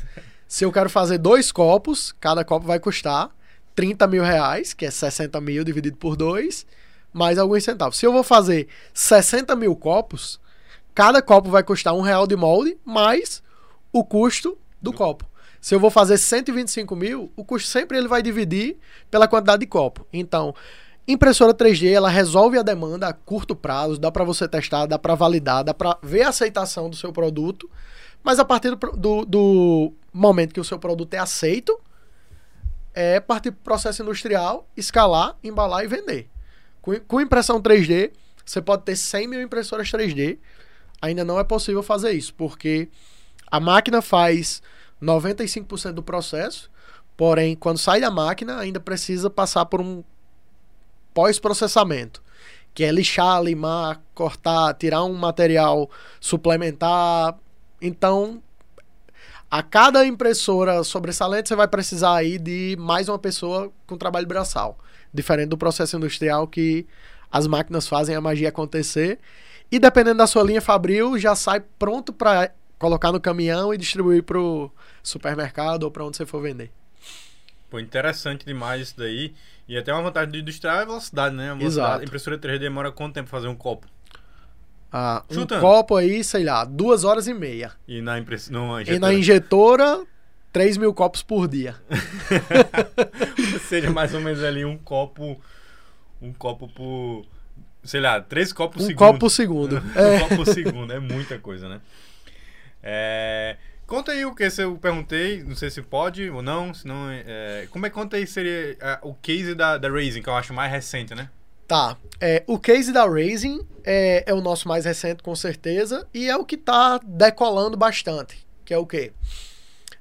[0.46, 3.30] Se eu quero fazer dois copos, cada copo vai custar
[3.74, 6.64] 30 mil reais, que é 60 mil dividido por dois,
[7.12, 7.98] mais alguns centavos.
[7.98, 10.38] Se eu vou fazer 60 mil copos,
[10.96, 13.42] cada copo vai custar um real de molde, mais
[13.92, 15.26] o custo do copo.
[15.60, 18.78] Se eu vou fazer 125 mil, o custo sempre ele vai dividir
[19.10, 20.06] pela quantidade de copo.
[20.10, 20.54] Então,
[21.06, 25.14] impressora 3D, ela resolve a demanda a curto prazo, dá para você testar, dá para
[25.14, 27.70] validar, dá para ver a aceitação do seu produto,
[28.24, 31.78] mas a partir do, do, do momento que o seu produto é aceito,
[32.94, 36.30] é partir para o processo industrial, escalar, embalar e vender.
[36.80, 38.12] Com, com impressão 3D,
[38.46, 40.38] você pode ter 100 mil impressoras 3D,
[41.00, 42.88] ainda não é possível fazer isso, porque
[43.50, 44.62] a máquina faz
[45.02, 46.70] 95% do processo,
[47.16, 50.02] porém, quando sai da máquina, ainda precisa passar por um
[51.14, 52.22] pós-processamento,
[52.74, 55.88] que é lixar, limar, cortar, tirar um material
[56.20, 57.38] suplementar.
[57.80, 58.42] Então,
[59.50, 64.78] a cada impressora sobressalente, você vai precisar aí de mais uma pessoa com trabalho braçal,
[65.14, 66.86] diferente do processo industrial que
[67.30, 69.18] as máquinas fazem a magia acontecer.
[69.70, 74.22] E dependendo da sua linha fabril, já sai pronto para colocar no caminhão e distribuir
[74.22, 74.70] para o
[75.02, 76.70] supermercado ou para onde você for vender.
[77.68, 79.34] Pô, interessante demais isso daí.
[79.68, 81.50] E até uma vantagem do industrial é a velocidade, né?
[81.50, 81.88] A velocidade.
[81.88, 82.04] Exato.
[82.04, 83.88] Impressora 3D demora quanto tempo pra fazer um copo?
[84.92, 85.60] Ah, um Chutando.
[85.60, 87.72] copo aí, sei lá, duas horas e meia.
[87.88, 88.82] E na impressora.
[88.88, 90.06] E na injetora,
[90.52, 91.74] 3 mil copos por dia.
[93.68, 95.38] Seja mais ou menos ali um copo.
[96.22, 97.26] Um copo por.
[97.86, 98.98] Sei lá, três copos por Um segundo.
[99.06, 99.76] copo por segundo.
[99.96, 100.18] um É.
[100.20, 101.80] copo por segundo, é muita coisa, né?
[102.82, 107.08] É, Conta aí o que eu perguntei, não sei se pode ou não, se não.
[107.08, 107.68] É...
[107.70, 110.52] Como é que conta aí seria é, o case da, da Raising, que eu acho
[110.52, 111.30] mais recente, né?
[111.68, 111.96] Tá.
[112.20, 116.36] É, o case da Raising é, é o nosso mais recente, com certeza, e é
[116.36, 118.44] o que tá decolando bastante.
[118.64, 119.12] Que é o quê?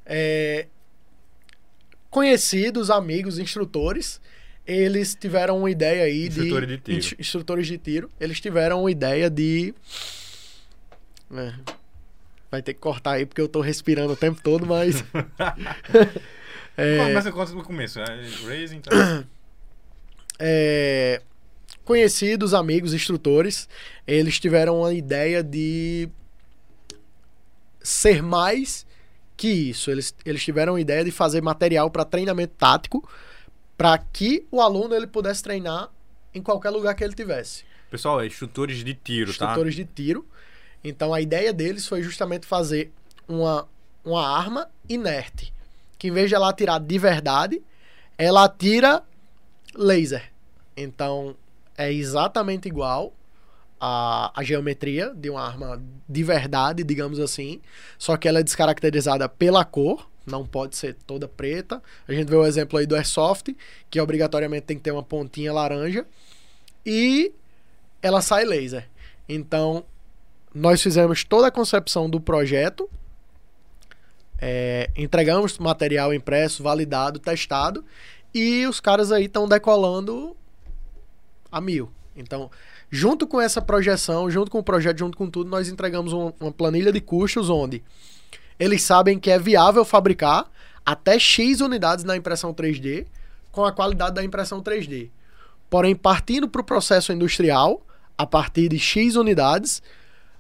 [0.04, 0.66] É,
[2.10, 4.20] conhecidos, amigos, instrutores,
[4.66, 6.98] eles tiveram uma ideia aí Instrutores de, de tiro.
[6.98, 8.10] ins- instrutores de tiro.
[8.20, 9.74] Eles tiveram uma ideia de.
[11.34, 11.54] É,
[12.52, 15.04] vai ter que cortar aí porque eu tô respirando o tempo todo, mas.
[16.78, 18.06] É, Começa conta no começo, né?
[18.46, 19.24] Raising, tá?
[20.38, 21.22] é,
[21.86, 23.70] conhecidos, amigos, instrutores,
[24.06, 26.10] eles tiveram a ideia de
[27.82, 28.86] ser mais
[29.38, 29.90] que isso.
[29.90, 33.08] Eles, eles tiveram a ideia de fazer material para treinamento tático
[33.78, 35.90] para que o aluno ele pudesse treinar
[36.34, 37.64] em qualquer lugar que ele tivesse.
[37.90, 39.46] Pessoal, é instrutores de tiro, tá?
[39.46, 40.26] Instrutores de tiro.
[40.84, 42.92] Então a ideia deles foi justamente fazer
[43.28, 43.68] uma,
[44.04, 45.54] uma arma inerte.
[45.98, 47.62] Que em vez de ela atirar de verdade,
[48.18, 49.04] ela atira
[49.74, 50.32] laser.
[50.76, 51.36] Então
[51.78, 53.14] é exatamente igual
[53.80, 57.62] a, a geometria de uma arma de verdade, digamos assim.
[57.98, 60.10] Só que ela é descaracterizada pela cor.
[60.26, 61.82] Não pode ser toda preta.
[62.08, 63.56] A gente vê o exemplo aí do Airsoft,
[63.90, 66.06] que obrigatoriamente tem que ter uma pontinha laranja.
[66.86, 67.32] E
[68.02, 68.88] ela sai laser.
[69.28, 69.86] Então,
[70.54, 72.90] nós fizemos toda a concepção do projeto,
[74.40, 77.84] é, entregamos material impresso, validado, testado,
[78.34, 80.36] e os caras aí estão decolando
[81.52, 81.92] a mil.
[82.16, 82.50] Então,
[82.90, 86.52] junto com essa projeção, junto com o projeto, junto com tudo, nós entregamos um- uma
[86.52, 87.84] planilha de custos onde
[88.60, 90.50] eles sabem que é viável fabricar
[90.86, 93.06] até X unidades na impressão 3D
[93.52, 95.10] com a qualidade da impressão 3D.
[95.70, 97.82] Porém, partindo para o processo industrial,
[98.18, 99.82] a partir de X unidades,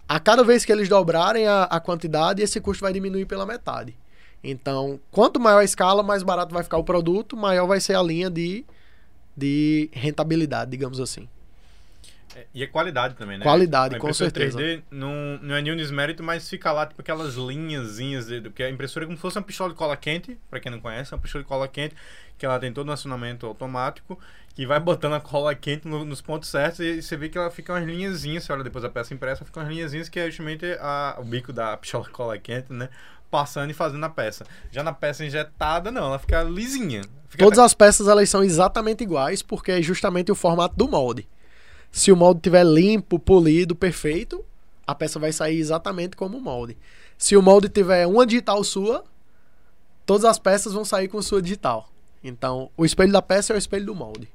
[0.08, 3.96] a cada vez que eles dobrarem a, a quantidade, esse custo vai diminuir pela metade.
[4.44, 8.04] Então, quanto maior a escala, mais barato vai ficar o produto, maior vai ser a
[8.04, 8.64] linha de,
[9.36, 11.28] de rentabilidade, digamos assim.
[12.36, 13.46] É, E a qualidade também, né?
[13.46, 14.58] Qualidade, a com certeza.
[14.58, 18.70] 3D não, não é nenhum desmérito, mas fica lá, tipo, aquelas linhazinhas, de, porque a
[18.70, 21.16] impressora é como se fosse uma pistola de cola quente, pra quem não conhece, é
[21.16, 21.96] uma pistola de cola quente,
[22.38, 24.20] que ela tem todo um acionamento automático,
[24.54, 27.50] que vai botando a cola quente no- nos pontos certos e você vê que ela
[27.52, 30.66] fica umas linhazinhas, você olha depois a peça impressa, fica umas linhazinhas que é justamente
[30.80, 32.90] a, o bico da pistola de cola quente, né?
[33.32, 34.46] Passando e fazendo a peça.
[34.72, 37.02] Já na peça injetada, não, ela fica lisinha.
[37.28, 41.28] Fica Todas as peças elas são exatamente iguais, porque é justamente o formato do molde.
[41.96, 44.44] Se o molde estiver limpo, polido, perfeito,
[44.86, 46.78] a peça vai sair exatamente como o molde.
[47.18, 49.06] Se o molde tiver uma digital sua,
[50.06, 51.90] todas as peças vão sair com sua digital.
[52.22, 54.28] Então, o espelho da peça é o espelho do molde.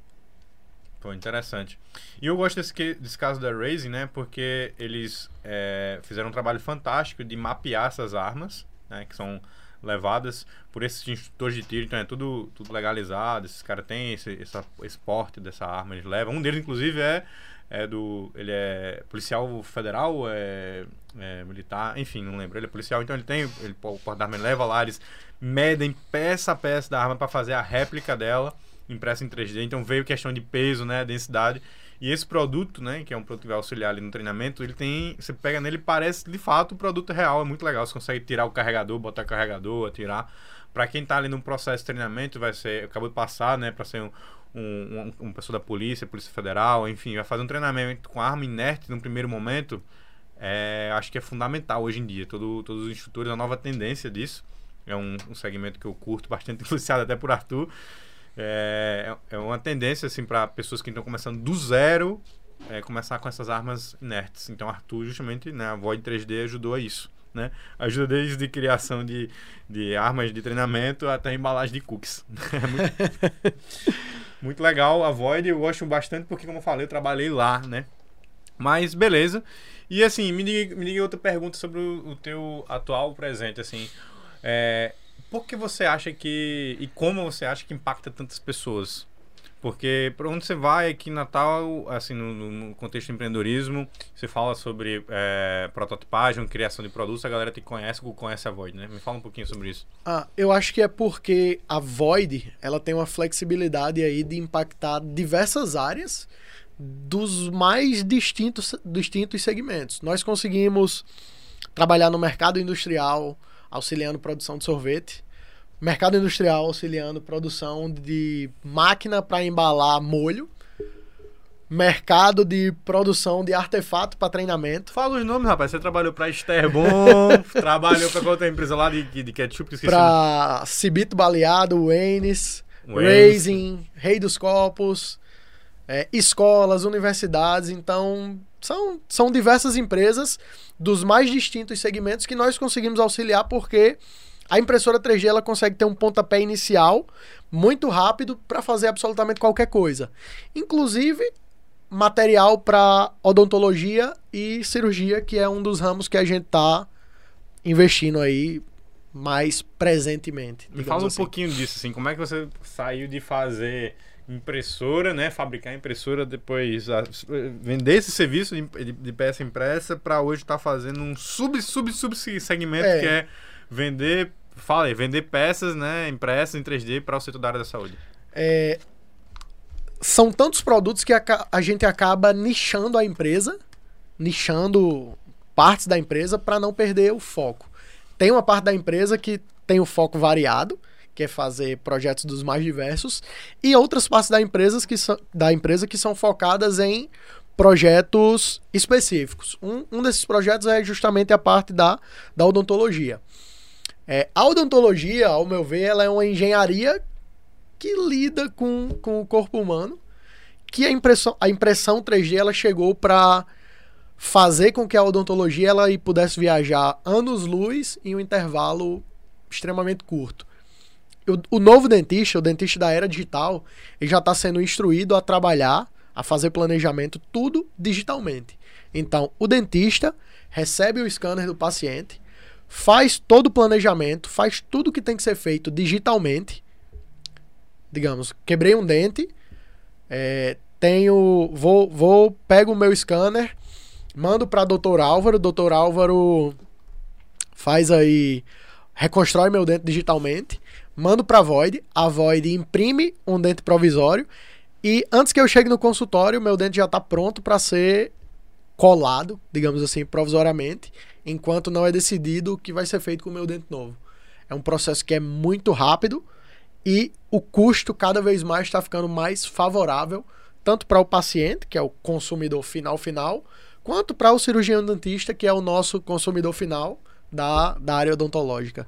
[1.02, 1.78] Pô, interessante.
[2.22, 4.08] E eu gosto desse, que- desse caso da Raising, né?
[4.10, 9.04] Porque eles é, fizeram um trabalho fantástico de mapear essas armas, né?
[9.04, 9.38] Que são
[9.82, 11.84] levadas por esses instrutores de tiro.
[11.84, 13.46] Então é tudo, tudo legalizado.
[13.46, 14.38] Esses caras têm esse,
[14.82, 16.34] esse porte dessa arma, eles levam.
[16.34, 17.24] Um deles, inclusive, é,
[17.68, 18.30] é do...
[18.34, 20.84] Ele é policial federal, é,
[21.18, 22.58] é militar, enfim, não lembro.
[22.58, 23.42] Ele é policial, então ele tem...
[23.60, 25.00] Ele, o porte da arma ele leva lá, eles
[25.40, 28.54] medem peça a peça da arma para fazer a réplica dela
[28.92, 31.62] impressa em 3D, então veio questão de peso, né, densidade.
[32.00, 34.72] E esse produto, né, que é um produto que vai auxiliar ali no treinamento, ele
[34.72, 38.24] tem, você pega nele parece de fato o produto real, é muito legal, você consegue
[38.24, 40.32] tirar o carregador, botar o carregador, atirar.
[40.72, 43.84] Para quem tá ali no processo de treinamento, vai ser, acabou de passar, né, para
[43.84, 44.10] ser um,
[44.54, 48.44] um, um, uma pessoa da polícia, polícia federal, enfim, vai fazer um treinamento com arma
[48.44, 49.82] inerte no primeiro momento,
[50.38, 52.24] é, acho que é fundamental hoje em dia.
[52.24, 54.42] Todo, todos os instrutores, a nova tendência disso,
[54.86, 57.68] é um, um segmento que eu curto bastante, influenciado até por Arthur,
[58.36, 62.20] é, é uma tendência assim para pessoas que estão começando do zero
[62.68, 64.50] é, começar com essas armas inertes.
[64.50, 67.50] Então Arthur justamente, né, a Void 3D ajudou a isso, né?
[67.78, 69.30] Ajuda desde criação de,
[69.68, 72.24] de armas de treinamento até embalagem de cookies.
[72.52, 73.94] É muito,
[74.42, 77.86] muito legal a Void, eu gosto bastante porque como eu falei, eu trabalhei lá, né?
[78.58, 79.42] Mas beleza.
[79.88, 83.88] E assim, me diga outra pergunta sobre o, o teu atual presente, assim.
[84.42, 84.94] É,
[85.30, 86.76] por que você acha que.
[86.80, 89.08] E como você acha que impacta tantas pessoas?
[89.60, 94.26] Porque para onde você vai aqui em Natal, assim, no, no contexto de empreendedorismo, você
[94.26, 98.88] fala sobre é, prototipagem, criação de produtos, a galera te conhece, conhece a Void, né?
[98.90, 99.86] Me fala um pouquinho sobre isso.
[100.04, 104.98] Ah, eu acho que é porque a Void, ela tem uma flexibilidade aí de impactar
[105.00, 106.26] diversas áreas
[106.78, 110.00] dos mais distintos, distintos segmentos.
[110.00, 111.04] Nós conseguimos
[111.74, 113.38] trabalhar no mercado industrial,
[113.70, 115.24] auxiliando produção de sorvete.
[115.80, 120.48] Mercado industrial auxiliando produção de máquina para embalar molho.
[121.70, 124.92] Mercado de produção de artefato para treinamento.
[124.92, 125.70] Fala os nomes, rapaz.
[125.70, 129.86] Você trabalhou para Esterbon, trabalhou para outra empresa lá de, de ketchup, esqueci.
[129.90, 133.04] Para Cibito Baleado, Waynes, Waynes.
[133.04, 135.20] Raising, Rei dos Copos,
[135.86, 137.70] é, escolas, universidades.
[137.70, 140.38] Então, são, são diversas empresas
[140.78, 143.98] dos mais distintos segmentos que nós conseguimos auxiliar porque
[144.48, 147.06] a impressora 3D ela consegue ter um pontapé inicial
[147.50, 150.10] muito rápido para fazer absolutamente qualquer coisa.
[150.54, 151.22] Inclusive
[151.88, 156.86] material para odontologia e cirurgia, que é um dos ramos que a gente está
[157.64, 158.62] investindo aí
[159.12, 160.70] mais presentemente.
[160.72, 161.16] Me fala um assim.
[161.16, 161.92] pouquinho disso, assim.
[161.92, 163.96] Como é que você saiu de fazer
[164.34, 165.30] impressora, né?
[165.30, 167.04] Fabricar impressora, depois a-
[167.60, 172.14] vender esse serviço de, de- peça impressa para hoje estar fazendo um sub, sub, sub
[172.16, 173.00] segmento É.
[173.00, 173.26] que é
[173.68, 176.08] vender, fala aí, vender peças, né?
[176.08, 177.98] Impressas em 3D para o setor da área da saúde.
[178.32, 178.78] É,
[180.00, 183.58] são tantos produtos que a, a gente acaba nichando a empresa,
[184.18, 185.18] nichando
[185.54, 187.68] partes da empresa para não perder o foco.
[188.16, 190.78] Tem uma parte da empresa que tem o foco variado,
[191.14, 193.22] que é fazer projetos dos mais diversos,
[193.62, 197.08] e outras partes da empresa que são, da empresa que são focadas em
[197.56, 199.56] projetos específicos.
[199.62, 201.98] Um, um desses projetos é justamente a parte da,
[202.34, 203.20] da odontologia.
[204.06, 207.02] É, a odontologia, ao meu ver, ela é uma engenharia
[207.78, 209.98] que lida com, com o corpo humano,
[210.70, 213.44] que a impressão, a impressão 3D ela chegou para
[214.16, 219.02] fazer com que a odontologia ela pudesse viajar anos-luz em um intervalo
[219.50, 220.46] extremamente curto.
[221.50, 223.64] O, novo dentista, o dentista da era digital,
[224.00, 228.58] ele já está sendo instruído a trabalhar, a fazer planejamento, tudo digitalmente.
[228.92, 230.14] Então, o dentista
[230.48, 232.20] recebe o scanner do paciente,
[232.68, 236.62] faz todo o planejamento, faz tudo que tem que ser feito digitalmente.
[237.90, 239.28] Digamos, quebrei um dente,
[240.08, 243.56] é, tenho, vou, vou, pego o meu scanner,
[244.14, 245.00] mando para Dr.
[245.00, 245.72] Álvaro, Dr.
[245.72, 246.54] Álvaro
[247.52, 248.42] faz aí,
[248.94, 250.60] reconstrói meu dente digitalmente,
[250.94, 254.26] mando para a Void, a Void imprime um dente provisório
[254.82, 258.12] e antes que eu chegue no consultório, meu dente já está pronto para ser
[258.76, 260.90] colado, digamos assim, provisoriamente,
[261.24, 263.94] enquanto não é decidido o que vai ser feito com o meu dente novo.
[264.48, 266.24] É um processo que é muito rápido
[266.84, 270.24] e o custo cada vez mais está ficando mais favorável,
[270.64, 273.44] tanto para o paciente, que é o consumidor final final,
[273.84, 276.98] quanto para o cirurgião dentista, que é o nosso consumidor final
[277.30, 278.86] da, da área odontológica.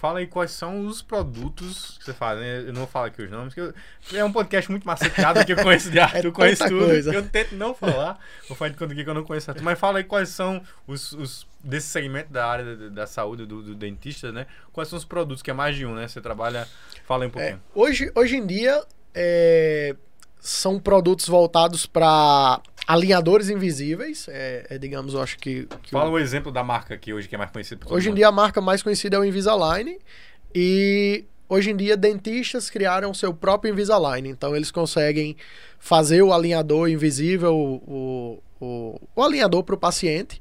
[0.00, 2.40] Fala aí quais são os produtos que você faz.
[2.40, 2.60] né?
[2.60, 3.74] Eu não vou falar aqui os nomes, porque
[4.14, 6.86] eu- é um podcast muito maceteado que eu conheço de Arthur, É eu conheço tudo.
[6.86, 7.12] coisa.
[7.14, 8.18] Eu tento não falar.
[8.48, 9.62] Vou falar de aqui que eu não conheço Arthur.
[9.62, 13.62] Mas fala aí quais são os, os desse segmento da área da, da saúde, do,
[13.62, 14.46] do dentista, né?
[14.72, 16.08] Quais são os produtos, que é mais de um, né?
[16.08, 16.66] Você trabalha.
[17.04, 17.62] Fala aí um É, pouquinho.
[17.74, 18.82] hoje, hoje em dia,
[19.14, 19.94] é,
[20.40, 24.26] são produtos voltados para alinhadores invisíveis.
[24.28, 25.66] É, é, digamos, eu acho que.
[25.82, 26.14] que Fala o...
[26.14, 27.86] um exemplo da marca aqui hoje que é mais conhecida.
[27.88, 29.98] Hoje em dia a marca mais conhecida é o Invisalign.
[30.54, 34.28] E hoje em dia dentistas criaram seu próprio Invisalign.
[34.28, 35.36] Então eles conseguem
[35.78, 40.40] fazer o alinhador invisível, o, o, o alinhador para o paciente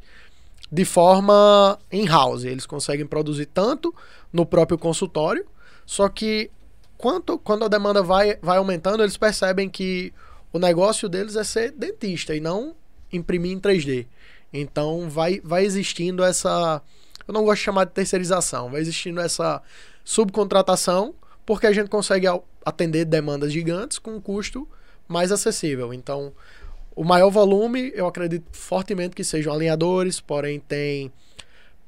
[0.71, 2.43] de forma in-house.
[2.43, 3.93] Eles conseguem produzir tanto
[4.31, 5.45] no próprio consultório,
[5.85, 6.51] só que
[6.99, 10.13] quanto, quando a demanda vai, vai aumentando, eles percebem que
[10.51, 12.75] o negócio deles é ser dentista e não
[13.11, 14.05] imprimir em 3D.
[14.51, 16.81] Então vai, vai existindo essa.
[17.25, 19.61] Eu não gosto de chamar de terceirização, vai existindo essa
[20.03, 22.27] subcontratação, porque a gente consegue
[22.65, 24.67] atender demandas gigantes com um custo
[25.07, 25.93] mais acessível.
[25.93, 26.33] Então,
[26.93, 31.13] o maior volume, eu acredito fortemente que sejam alinhadores, porém tem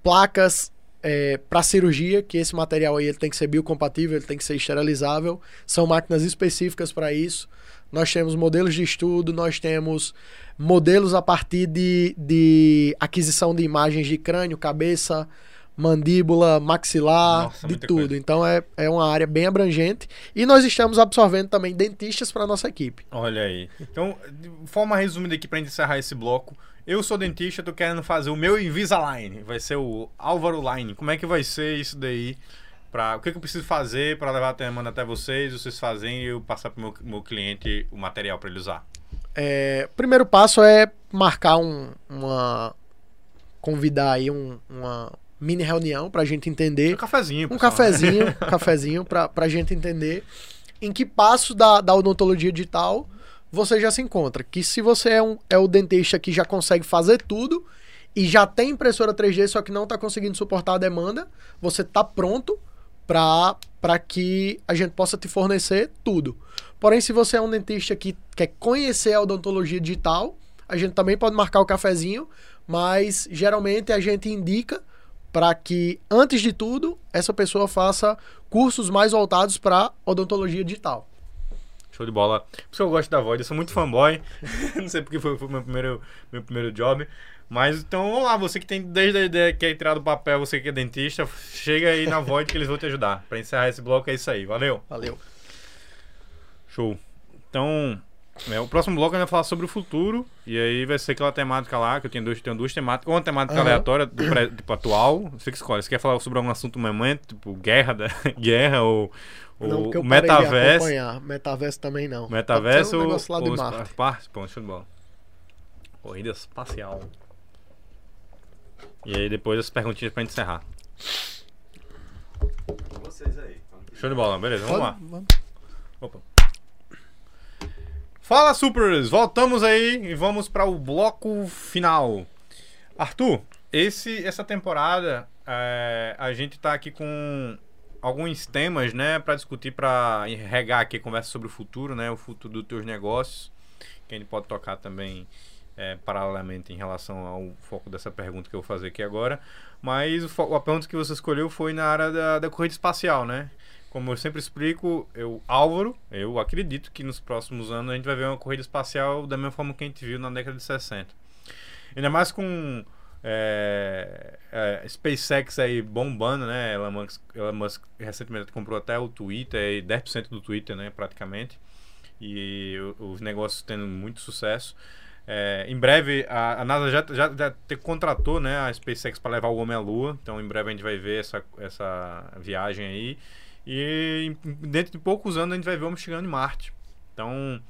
[0.01, 0.71] placas
[1.03, 4.43] é, para cirurgia, que esse material aí ele tem que ser biocompatível, ele tem que
[4.43, 5.41] ser esterilizável.
[5.65, 7.47] São máquinas específicas para isso.
[7.91, 10.13] Nós temos modelos de estudo, nós temos
[10.57, 15.27] modelos a partir de, de aquisição de imagens de crânio, cabeça,
[15.75, 18.09] mandíbula, maxilar, Nossa, de tudo.
[18.09, 18.17] Coisa.
[18.17, 20.07] Então é, é uma área bem abrangente.
[20.35, 23.05] E nós estamos absorvendo também dentistas para nossa equipe.
[23.11, 23.69] Olha aí.
[23.79, 26.55] Então, de forma resumida aqui para encerrar esse bloco.
[26.85, 29.43] Eu sou dentista, tô querendo fazer o meu Invisalign.
[29.43, 30.95] Vai ser o Álvaro Line.
[30.95, 32.37] Como é que vai ser isso daí?
[32.91, 36.23] Pra, o que, que eu preciso fazer para levar a demanda até vocês, vocês fazem
[36.23, 38.85] e eu passar para o meu, meu cliente o material para ele usar?
[39.33, 42.75] É, o primeiro passo é marcar um, uma.
[43.61, 45.11] convidar aí um, uma,
[45.41, 46.93] mini reunião pra gente entender.
[46.93, 47.47] Um cafezinho.
[47.51, 50.23] Um cafezinho, um cafezinho pra, pra gente entender
[50.81, 53.07] em que passo da, da odontologia digital
[53.51, 54.43] você já se encontra.
[54.43, 57.65] Que se você é, um, é o dentista que já consegue fazer tudo
[58.15, 61.27] e já tem impressora 3D, só que não está conseguindo suportar a demanda,
[61.61, 62.57] você está pronto
[63.05, 66.37] para que a gente possa te fornecer tudo.
[66.79, 70.37] Porém, se você é um dentista que quer conhecer a odontologia digital,
[70.67, 72.29] a gente também pode marcar o cafezinho,
[72.65, 74.81] mas geralmente a gente indica
[75.31, 78.17] para que, antes de tudo, essa pessoa faça
[78.49, 81.07] cursos mais voltados para odontologia digital.
[81.91, 82.39] Show de bola.
[82.39, 84.21] Por isso que eu gosto da Void, eu sou muito fanboy.
[84.75, 87.07] Não sei porque foi, o meu primeiro, meu primeiro job.
[87.49, 90.39] Mas então vamos lá, você que tem desde a ideia que é tirar do papel,
[90.39, 93.25] você que é dentista, chega aí na Void que eles vão te ajudar.
[93.27, 94.45] Para encerrar esse bloco é isso aí.
[94.45, 94.81] Valeu.
[94.89, 95.19] Valeu.
[96.69, 96.97] Show.
[97.49, 98.01] Então,
[98.49, 100.25] é, o próximo bloco ainda vai falar sobre o futuro.
[100.45, 103.13] E aí vai ser aquela temática lá, que eu tenho, dois, tenho duas temáticas.
[103.13, 103.61] Uma temática uhum.
[103.61, 105.29] aleatória, do pré, tipo, atual.
[105.31, 105.83] Você que escolhe.
[105.83, 108.07] Você quer falar sobre algum assunto no momento, tipo guerra, da,
[108.39, 109.11] guerra ou,
[109.59, 110.87] não, o metaverso.
[111.21, 112.27] Metaverso também não.
[112.29, 113.93] Metaverso um ou, lá ou de Marte.
[113.93, 114.87] Parte, bom, show de bola.
[116.01, 117.01] Corrida espacial.
[119.05, 120.63] E aí depois as perguntinhas pra gente encerrar.
[123.03, 123.61] Vocês aí.
[123.93, 125.09] Show de bola, beleza, vamos Pode, lá.
[125.09, 125.27] Vamos.
[125.99, 126.30] Opa.
[128.33, 129.09] Fala, Supers!
[129.09, 132.25] Voltamos aí e vamos para o bloco final.
[132.97, 133.41] Arthur,
[133.73, 137.57] esse, essa temporada é, a gente está aqui com
[138.01, 142.53] alguns temas, né, para discutir, para regar aqui conversa sobre o futuro, né, o futuro
[142.53, 143.51] dos teus negócios,
[144.07, 145.27] que a gente pode tocar também
[145.75, 149.41] é, paralelamente em relação ao foco dessa pergunta que eu vou fazer aqui agora.
[149.81, 153.51] Mas o, a pergunta que você escolheu foi na área da, da corrida espacial, né?
[153.91, 158.15] Como eu sempre explico, eu, Álvaro, eu acredito que nos próximos anos a gente vai
[158.15, 161.13] ver uma corrida espacial da mesma forma que a gente viu na década de 60.
[161.93, 162.85] Ainda mais com
[163.21, 166.73] é, é, SpaceX aí bombando, né?
[166.73, 170.89] Elon Musk, Elon Musk recentemente comprou até o Twitter, e 10% do Twitter, né?
[170.89, 171.59] Praticamente.
[172.21, 174.73] E os negócios tendo muito sucesso.
[175.27, 179.31] É, em breve, a, a NASA já, já, já te contratou né, a SpaceX para
[179.31, 180.17] levar o homem à Lua.
[180.23, 183.17] Então, em breve a gente vai ver essa, essa viagem aí.
[183.65, 186.73] E dentro de poucos anos a gente vai ver o homem chegando em Marte.
[187.13, 187.61] Então,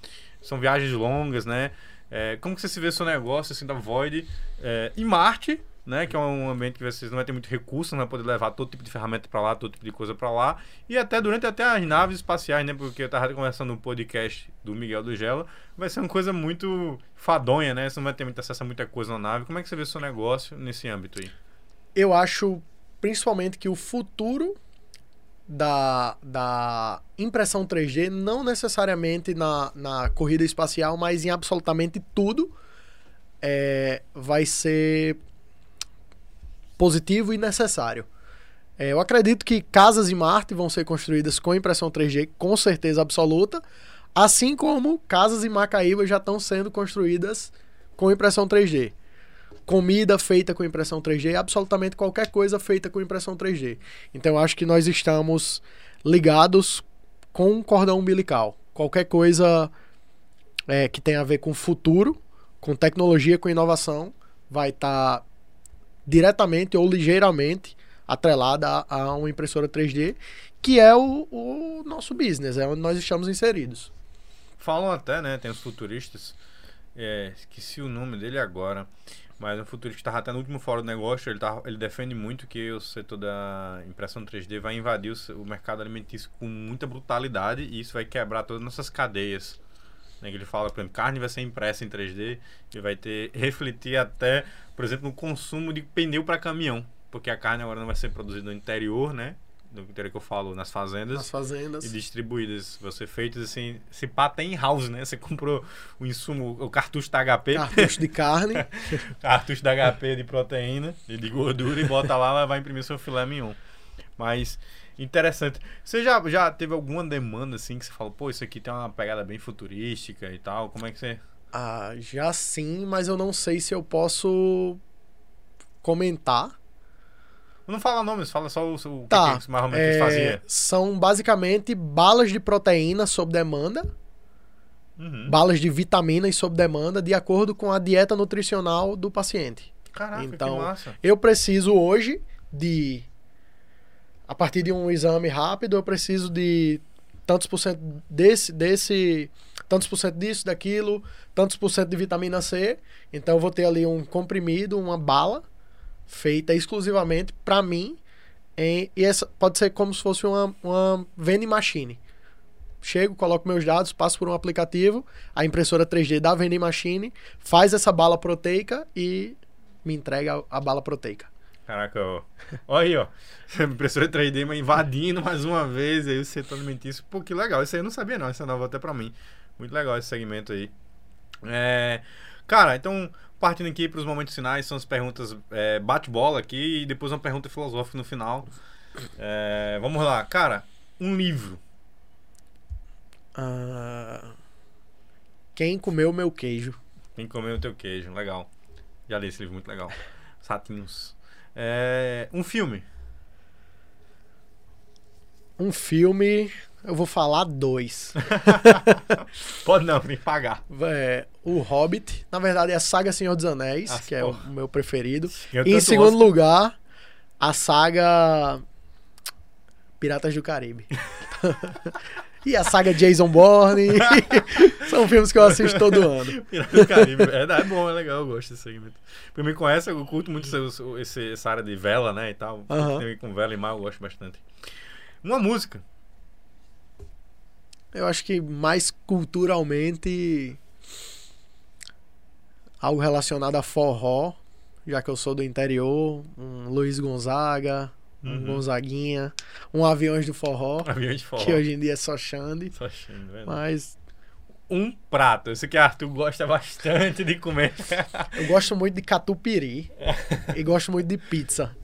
[0.42, 1.72] são viagens longas, né?
[2.10, 4.28] É, como que você se vê seu negócio assim da Void
[4.62, 6.06] é, em Marte, né?
[6.06, 8.52] Que é um ambiente que vocês não vai ter muito recurso, não vai poder levar
[8.52, 10.58] todo tipo de ferramenta para lá, todo tipo de coisa para lá.
[10.90, 12.74] E até durante até as naves espaciais, né?
[12.74, 15.46] Porque eu tava conversando no podcast do Miguel do Gela,
[15.78, 17.90] vai ser uma coisa muito fadonha, né?
[17.90, 19.46] Você não vai ter muito acesso a muita coisa na nave.
[19.46, 21.32] Como é que você vê seu negócio nesse âmbito aí?
[21.96, 22.62] Eu acho
[23.00, 24.56] principalmente que o futuro
[25.52, 32.50] da, da impressão 3D, não necessariamente na, na corrida espacial, mas em absolutamente tudo,
[33.42, 35.18] é, vai ser
[36.78, 38.06] positivo e necessário.
[38.80, 43.02] É, eu acredito que casas em Marte vão ser construídas com impressão 3D com certeza
[43.02, 43.62] absoluta,
[44.16, 47.52] assim como casas em Macaíba já estão sendo construídas
[47.98, 48.94] com impressão 3D
[49.72, 53.78] comida feita com impressão 3D, absolutamente qualquer coisa feita com impressão 3D.
[54.14, 55.62] Então eu acho que nós estamos
[56.06, 56.84] ligados
[57.32, 58.58] com um cordão umbilical.
[58.74, 59.72] Qualquer coisa
[60.68, 62.22] é, que tem a ver com futuro,
[62.60, 64.14] com tecnologia, com inovação,
[64.50, 65.26] vai estar tá
[66.06, 70.16] diretamente ou ligeiramente atrelada a, a, uma impressora 3D,
[70.62, 73.92] que é o, o nosso business, é onde nós estamos inseridos.
[74.58, 75.38] Falam até, né?
[75.38, 76.36] Tem os futuristas.
[76.96, 78.86] É, esqueci o nome dele agora.
[79.42, 82.46] Mas um futurista estava até no último fórum do negócio, ele, tá, ele defende muito
[82.46, 87.64] que o setor da impressão 3D vai invadir o, o mercado alimentício com muita brutalidade
[87.64, 89.60] e isso vai quebrar todas as nossas cadeias.
[90.22, 90.30] Né?
[90.30, 92.38] Ele fala, por exemplo, carne vai ser impressa em 3D
[92.72, 97.36] e vai ter refletir até, por exemplo, no consumo de pneu para caminhão, porque a
[97.36, 99.36] carne agora não vai ser produzida no interior, né?
[99.72, 101.16] Do que eu falo, nas fazendas.
[101.16, 101.86] Nas fazendas.
[101.86, 102.78] E distribuídas.
[102.82, 105.04] Você feitos assim, se pá tem house, né?
[105.04, 105.64] Você comprou
[106.00, 107.56] o insumo, o cartucho da HP.
[107.56, 108.54] Cartucho de carne.
[109.22, 113.00] cartucho da HP de proteína e de gordura e bota lá, ela vai imprimir seu
[113.00, 113.54] filé mignon.
[114.18, 114.60] Mas
[115.00, 115.60] interessante.
[115.84, 118.90] Você já, já teve alguma demanda assim que você falou, pô, isso aqui tem uma
[118.90, 120.70] pegada bem futurística e tal?
[120.70, 121.20] Como é que você.
[121.54, 124.78] Ah, já sim, mas eu não sei se eu posso
[125.82, 126.61] comentar
[127.68, 130.42] não fala nomes, fala só o, o tá, que, mais ou menos é, fazia.
[130.46, 133.90] São basicamente balas de proteína sob demanda.
[135.00, 135.30] Uhum.
[135.30, 139.74] Balas de vitaminas sob demanda, de acordo com a dieta nutricional do paciente.
[139.92, 140.96] Caraca, então, que massa.
[141.02, 143.04] eu preciso hoje de.
[144.28, 146.80] A partir de um exame rápido, eu preciso de
[147.26, 149.30] tantos por cento desse, desse
[149.68, 151.04] tantos por cento disso, daquilo,
[151.34, 152.78] tantos por cento de vitamina C.
[153.12, 155.44] Então eu vou ter ali um comprimido, uma bala,
[156.12, 157.98] feita exclusivamente para mim.
[158.58, 161.98] Em, e essa pode ser como se fosse uma, uma vending machine.
[162.82, 165.06] Chego, coloco meus dados, passo por um aplicativo,
[165.36, 169.38] a impressora 3D da vending machine faz essa bala proteica e
[169.86, 171.28] me entrega a, a bala proteica.
[171.66, 172.22] Caraca, ó.
[172.68, 173.08] Olha aí, ó.
[173.64, 177.04] Impressora 3D mas invadindo mais uma vez aí o setor alimentício.
[177.10, 177.64] Pô, que legal.
[177.64, 178.30] Isso aí eu não sabia, não.
[178.30, 179.14] Isso é novo até pra mim.
[179.58, 180.70] Muito legal esse segmento aí.
[181.44, 182.02] É...
[182.52, 186.86] Cara, então, partindo aqui para os momentos finais, são as perguntas é, bate-bola aqui e
[186.86, 188.46] depois uma pergunta filosófica no final.
[189.18, 190.26] É, vamos lá.
[190.26, 190.62] Cara,
[191.00, 191.58] um livro.
[193.38, 194.34] Uh,
[195.56, 196.78] quem comeu meu queijo?
[197.16, 198.52] Quem comeu o teu queijo, legal.
[199.08, 199.90] Já li esse livro, muito legal.
[200.42, 201.16] Satinhos.
[201.56, 202.84] É, um filme.
[205.58, 206.52] Um filme.
[206.84, 208.14] Eu vou falar dois.
[209.64, 210.64] Pode não, me pagar.
[210.82, 214.40] É, o Hobbit, na verdade é a saga Senhor dos Anéis, As que porra.
[214.46, 215.30] é o meu preferido.
[215.66, 216.28] e em segundo Oscar.
[216.28, 216.80] lugar,
[217.40, 218.62] a saga
[220.00, 220.88] Piratas do Caribe.
[222.44, 223.90] e a saga Jason Bourne.
[224.90, 226.42] São filmes que eu assisto todo ano.
[226.46, 228.96] Piratas do Caribe, é, é bom, é legal, eu gosto desse segmento.
[229.36, 230.48] Pra mim conhece, eu curto muito
[230.98, 232.66] esse, essa área de vela, né, e tal.
[232.68, 233.00] Uhum.
[233.00, 234.40] Tem com vela e mar, eu gosto bastante.
[235.24, 235.80] Uma música.
[237.94, 240.58] Eu acho que mais culturalmente
[242.80, 244.34] algo relacionado a forró,
[244.88, 247.92] já que eu sou do interior, um Luiz Gonzaga,
[248.24, 248.46] um uhum.
[248.46, 249.34] Gonzaguinha,
[249.74, 252.72] um Aviões do Forró, Aviões de Forró, que hoje em dia é só Xande.
[252.72, 253.46] Só Xande, verdade.
[253.46, 253.98] Mas
[254.70, 257.74] um prato, eu sei que Arthur gosta bastante de comer.
[258.38, 259.92] eu gosto muito de catupiry
[260.56, 261.76] e gosto muito de pizza.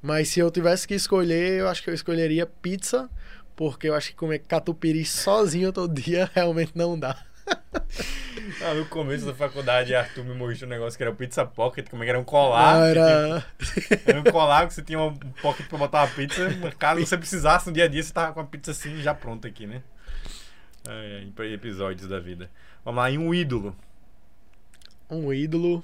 [0.00, 3.10] Mas se eu tivesse que escolher, eu acho que eu escolheria pizza
[3.58, 7.20] porque eu acho que comer catupiry sozinho todo dia realmente não dá.
[8.62, 11.88] Ah, no começo da faculdade, Arthur me mostrou um negócio que era o pizza pocket,
[11.90, 12.76] como é que era um colar.
[12.76, 13.46] Ah, era...
[14.06, 16.48] era um colar que você tinha um pocket pra botar uma pizza.
[16.78, 19.48] Caso você precisasse no dia a dia, você tava com a pizza assim já pronta
[19.48, 19.82] aqui, né?
[21.52, 22.48] Episódios da vida.
[22.84, 23.76] Vamos lá, e um ídolo.
[25.10, 25.82] Um ídolo.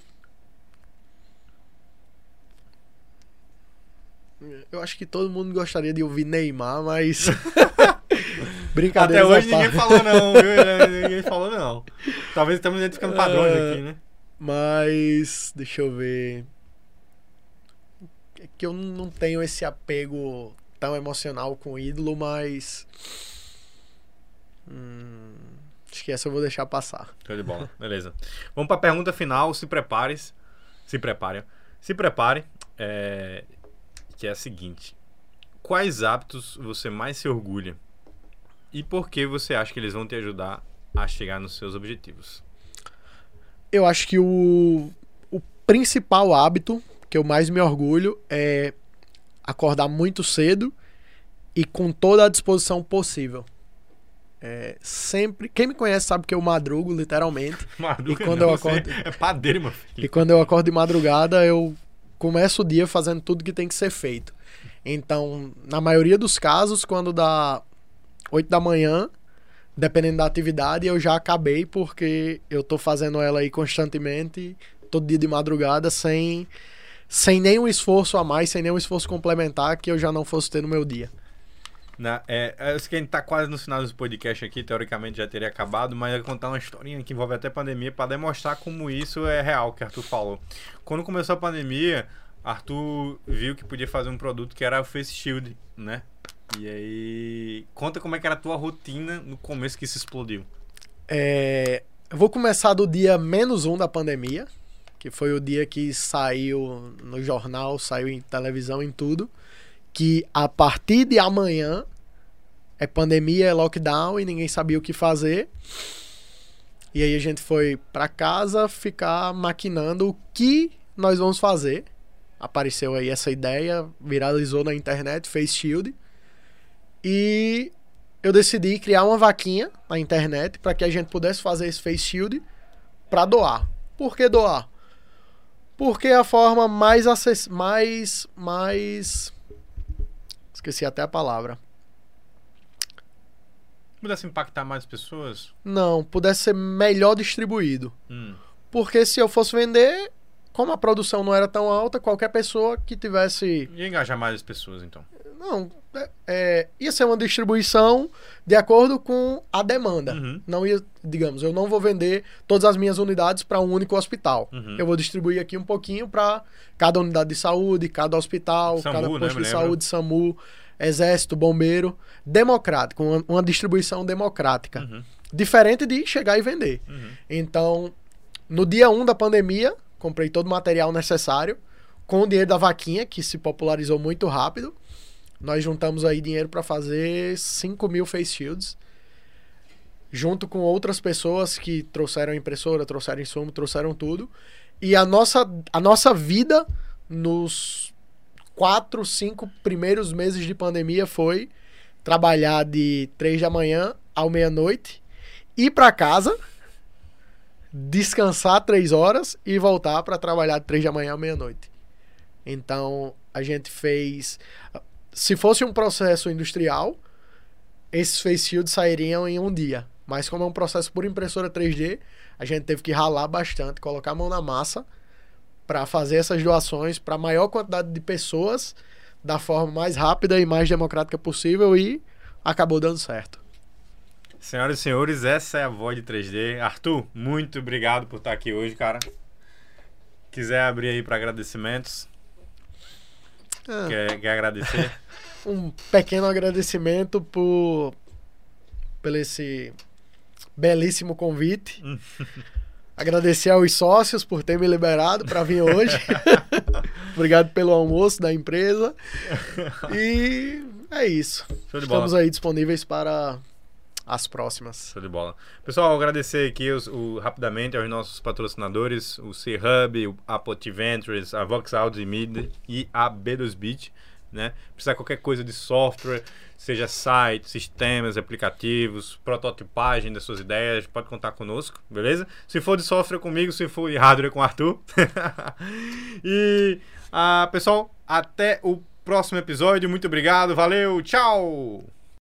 [4.71, 7.29] Eu acho que todo mundo gostaria de ouvir Neymar, mas.
[8.75, 9.25] Brincadeira.
[9.25, 11.03] Até hoje ninguém falou não, viu?
[11.03, 11.85] ninguém falou não.
[12.35, 13.97] Talvez estamos identificando padrões uh, aqui, né?
[14.39, 15.53] Mas.
[15.55, 16.45] Deixa eu ver.
[18.41, 22.87] É que eu não tenho esse apego tão emocional com o ídolo, mas.
[24.69, 25.35] Hum,
[25.91, 27.15] acho que essa eu vou deixar passar.
[27.27, 27.71] Show de bola.
[27.79, 28.13] Beleza.
[28.55, 29.55] Vamos para a pergunta final.
[29.55, 30.17] Se prepare.
[30.87, 31.45] Se prepare.
[31.81, 32.45] Se prepare.
[32.77, 33.45] É,
[34.17, 34.97] que é a seguinte:
[35.63, 37.77] Quais hábitos você mais se orgulha?
[38.75, 40.61] E por que você acha que eles vão te ajudar
[40.97, 42.43] a chegar nos seus objetivos?
[43.71, 44.93] Eu acho que o,
[45.31, 48.75] o principal hábito que eu mais me orgulho é
[49.45, 50.75] acordar muito cedo
[51.55, 53.45] e com toda a disposição possível.
[54.41, 55.49] É, sempre.
[55.49, 57.67] Quem me conhece sabe que eu madrugo, literalmente.
[57.79, 60.05] Madruga e quando não, eu acordo, é padeiro, meu filho.
[60.05, 61.77] E quando eu acordo de madrugada, eu
[62.19, 64.35] começa o dia fazendo tudo que tem que ser feito.
[64.85, 67.63] Então, na maioria dos casos, quando dá
[68.31, 69.09] 8 da manhã,
[69.77, 74.57] dependendo da atividade, eu já acabei porque eu tô fazendo ela aí constantemente,
[74.91, 76.47] todo dia de madrugada, sem,
[77.09, 80.63] sem nenhum esforço a mais, sem nenhum esforço complementar que eu já não fosse ter
[80.63, 81.11] no meu dia.
[81.97, 85.19] Na, é, eu sei que a gente tá quase no final do podcast aqui, teoricamente
[85.19, 88.57] já teria acabado, mas eu vou contar uma historinha que envolve até pandemia para demonstrar
[88.57, 90.41] como isso é real, que Arthur falou.
[90.85, 92.09] Quando começou a pandemia,
[92.43, 96.03] Arthur viu que podia fazer um produto que era o Face Shield, né?
[96.59, 100.45] E aí, conta como é que era a tua rotina no começo que isso explodiu.
[101.09, 104.47] É, eu vou começar do dia menos um da pandemia,
[104.99, 109.29] que foi o dia que saiu no jornal, saiu em televisão, em tudo
[109.95, 111.85] que a partir de amanhã
[112.79, 115.49] é pandemia, é lockdown e ninguém sabia o que fazer.
[116.93, 121.85] E aí a gente foi para casa ficar maquinando o que nós vamos fazer.
[122.39, 125.95] Apareceu aí essa ideia, viralizou na internet, Face Shield.
[127.05, 127.71] E
[128.23, 131.99] eu decidi criar uma vaquinha na internet para que a gente pudesse fazer esse Face
[131.99, 132.43] Shield
[133.11, 133.69] para doar.
[133.99, 134.67] Por que doar?
[135.77, 137.47] Porque é a forma mais acess...
[137.49, 139.33] mais mais
[140.55, 141.59] Esqueci até a palavra.
[144.01, 145.53] Pudesse impactar mais pessoas?
[145.63, 147.93] Não, pudesse ser melhor distribuído.
[148.09, 148.35] Hum.
[148.71, 150.11] Porque se eu fosse vender,
[150.53, 153.69] como a produção não era tão alta, qualquer pessoa que tivesse.
[153.75, 155.05] Ia engajar mais as pessoas, então.
[155.39, 158.11] Não, é, é, ia ser uma distribuição
[158.47, 160.15] de acordo com a demanda.
[160.15, 160.41] Uhum.
[160.47, 164.49] Não ia, digamos, eu não vou vender todas as minhas unidades para um único hospital.
[164.53, 164.77] Uhum.
[164.79, 166.43] Eu vou distribuir aqui um pouquinho para
[166.77, 170.37] cada unidade de saúde, cada hospital, SAMU, cada posto né, de saúde, SAMU,
[170.79, 174.81] Exército, Bombeiro, democrático, uma, uma distribuição democrática.
[174.81, 175.03] Uhum.
[175.33, 176.81] Diferente de chegar e vender.
[176.89, 177.11] Uhum.
[177.29, 177.93] Então,
[178.49, 181.57] no dia 1 um da pandemia, comprei todo o material necessário
[182.07, 184.75] com o dinheiro da vaquinha, que se popularizou muito rápido.
[185.45, 188.79] Nós juntamos aí dinheiro para fazer 5 mil face shields.
[190.11, 194.31] Junto com outras pessoas que trouxeram impressora, trouxeram insumo, trouxeram tudo.
[194.81, 196.67] E a nossa, a nossa vida
[197.11, 197.93] nos
[198.55, 201.51] quatro, cinco primeiros meses de pandemia foi
[202.03, 205.03] trabalhar de três da manhã ao meia-noite,
[205.57, 206.35] ir para casa,
[207.71, 211.71] descansar três horas e voltar para trabalhar de três da manhã à meia-noite.
[212.47, 214.39] Então a gente fez
[215.15, 216.97] se fosse um processo industrial,
[217.93, 219.87] esses face shields sairiam em um dia.
[220.05, 222.01] Mas como é um processo por impressora 3D,
[222.39, 224.85] a gente teve que ralar bastante, colocar a mão na massa
[225.67, 228.75] para fazer essas doações para a maior quantidade de pessoas
[229.23, 232.03] da forma mais rápida e mais democrática possível e
[232.45, 233.41] acabou dando certo.
[234.39, 236.61] Senhoras e senhores, essa é a voz de 3D.
[236.61, 238.99] Arthur, muito obrigado por estar aqui hoje, cara.
[240.31, 242.07] Quiser abrir aí para agradecimentos.
[243.69, 243.87] Ah.
[243.89, 244.91] Quer, quer agradecer?
[245.47, 247.95] um pequeno agradecimento por,
[249.03, 249.73] por esse
[250.57, 251.83] belíssimo convite.
[252.97, 255.99] Agradecer aos sócios por ter me liberado para vir hoje.
[257.17, 258.95] Obrigado pelo almoço da empresa.
[259.93, 260.63] E
[260.93, 261.45] é isso.
[261.75, 263.41] Estamos aí disponíveis para
[264.07, 264.91] as próximas.
[264.93, 265.35] Show de bola.
[265.65, 271.45] Pessoal, agradecer aqui os, o, rapidamente aos nossos patrocinadores, o C-Hub, a Pot Ventures, a
[271.45, 273.91] Vox Audio Media e a B2Bit
[274.35, 274.53] né?
[274.75, 276.23] Precisar qualquer coisa de software,
[276.57, 282.27] seja site, sistemas, aplicativos, prototipagem das suas ideias, pode contar conosco, beleza?
[282.47, 284.81] Se for de software comigo, se for de hardware com o Arthur.
[286.25, 286.81] e,
[287.13, 289.89] uh, pessoal, até o próximo episódio.
[289.89, 291.94] Muito obrigado, valeu, tchau!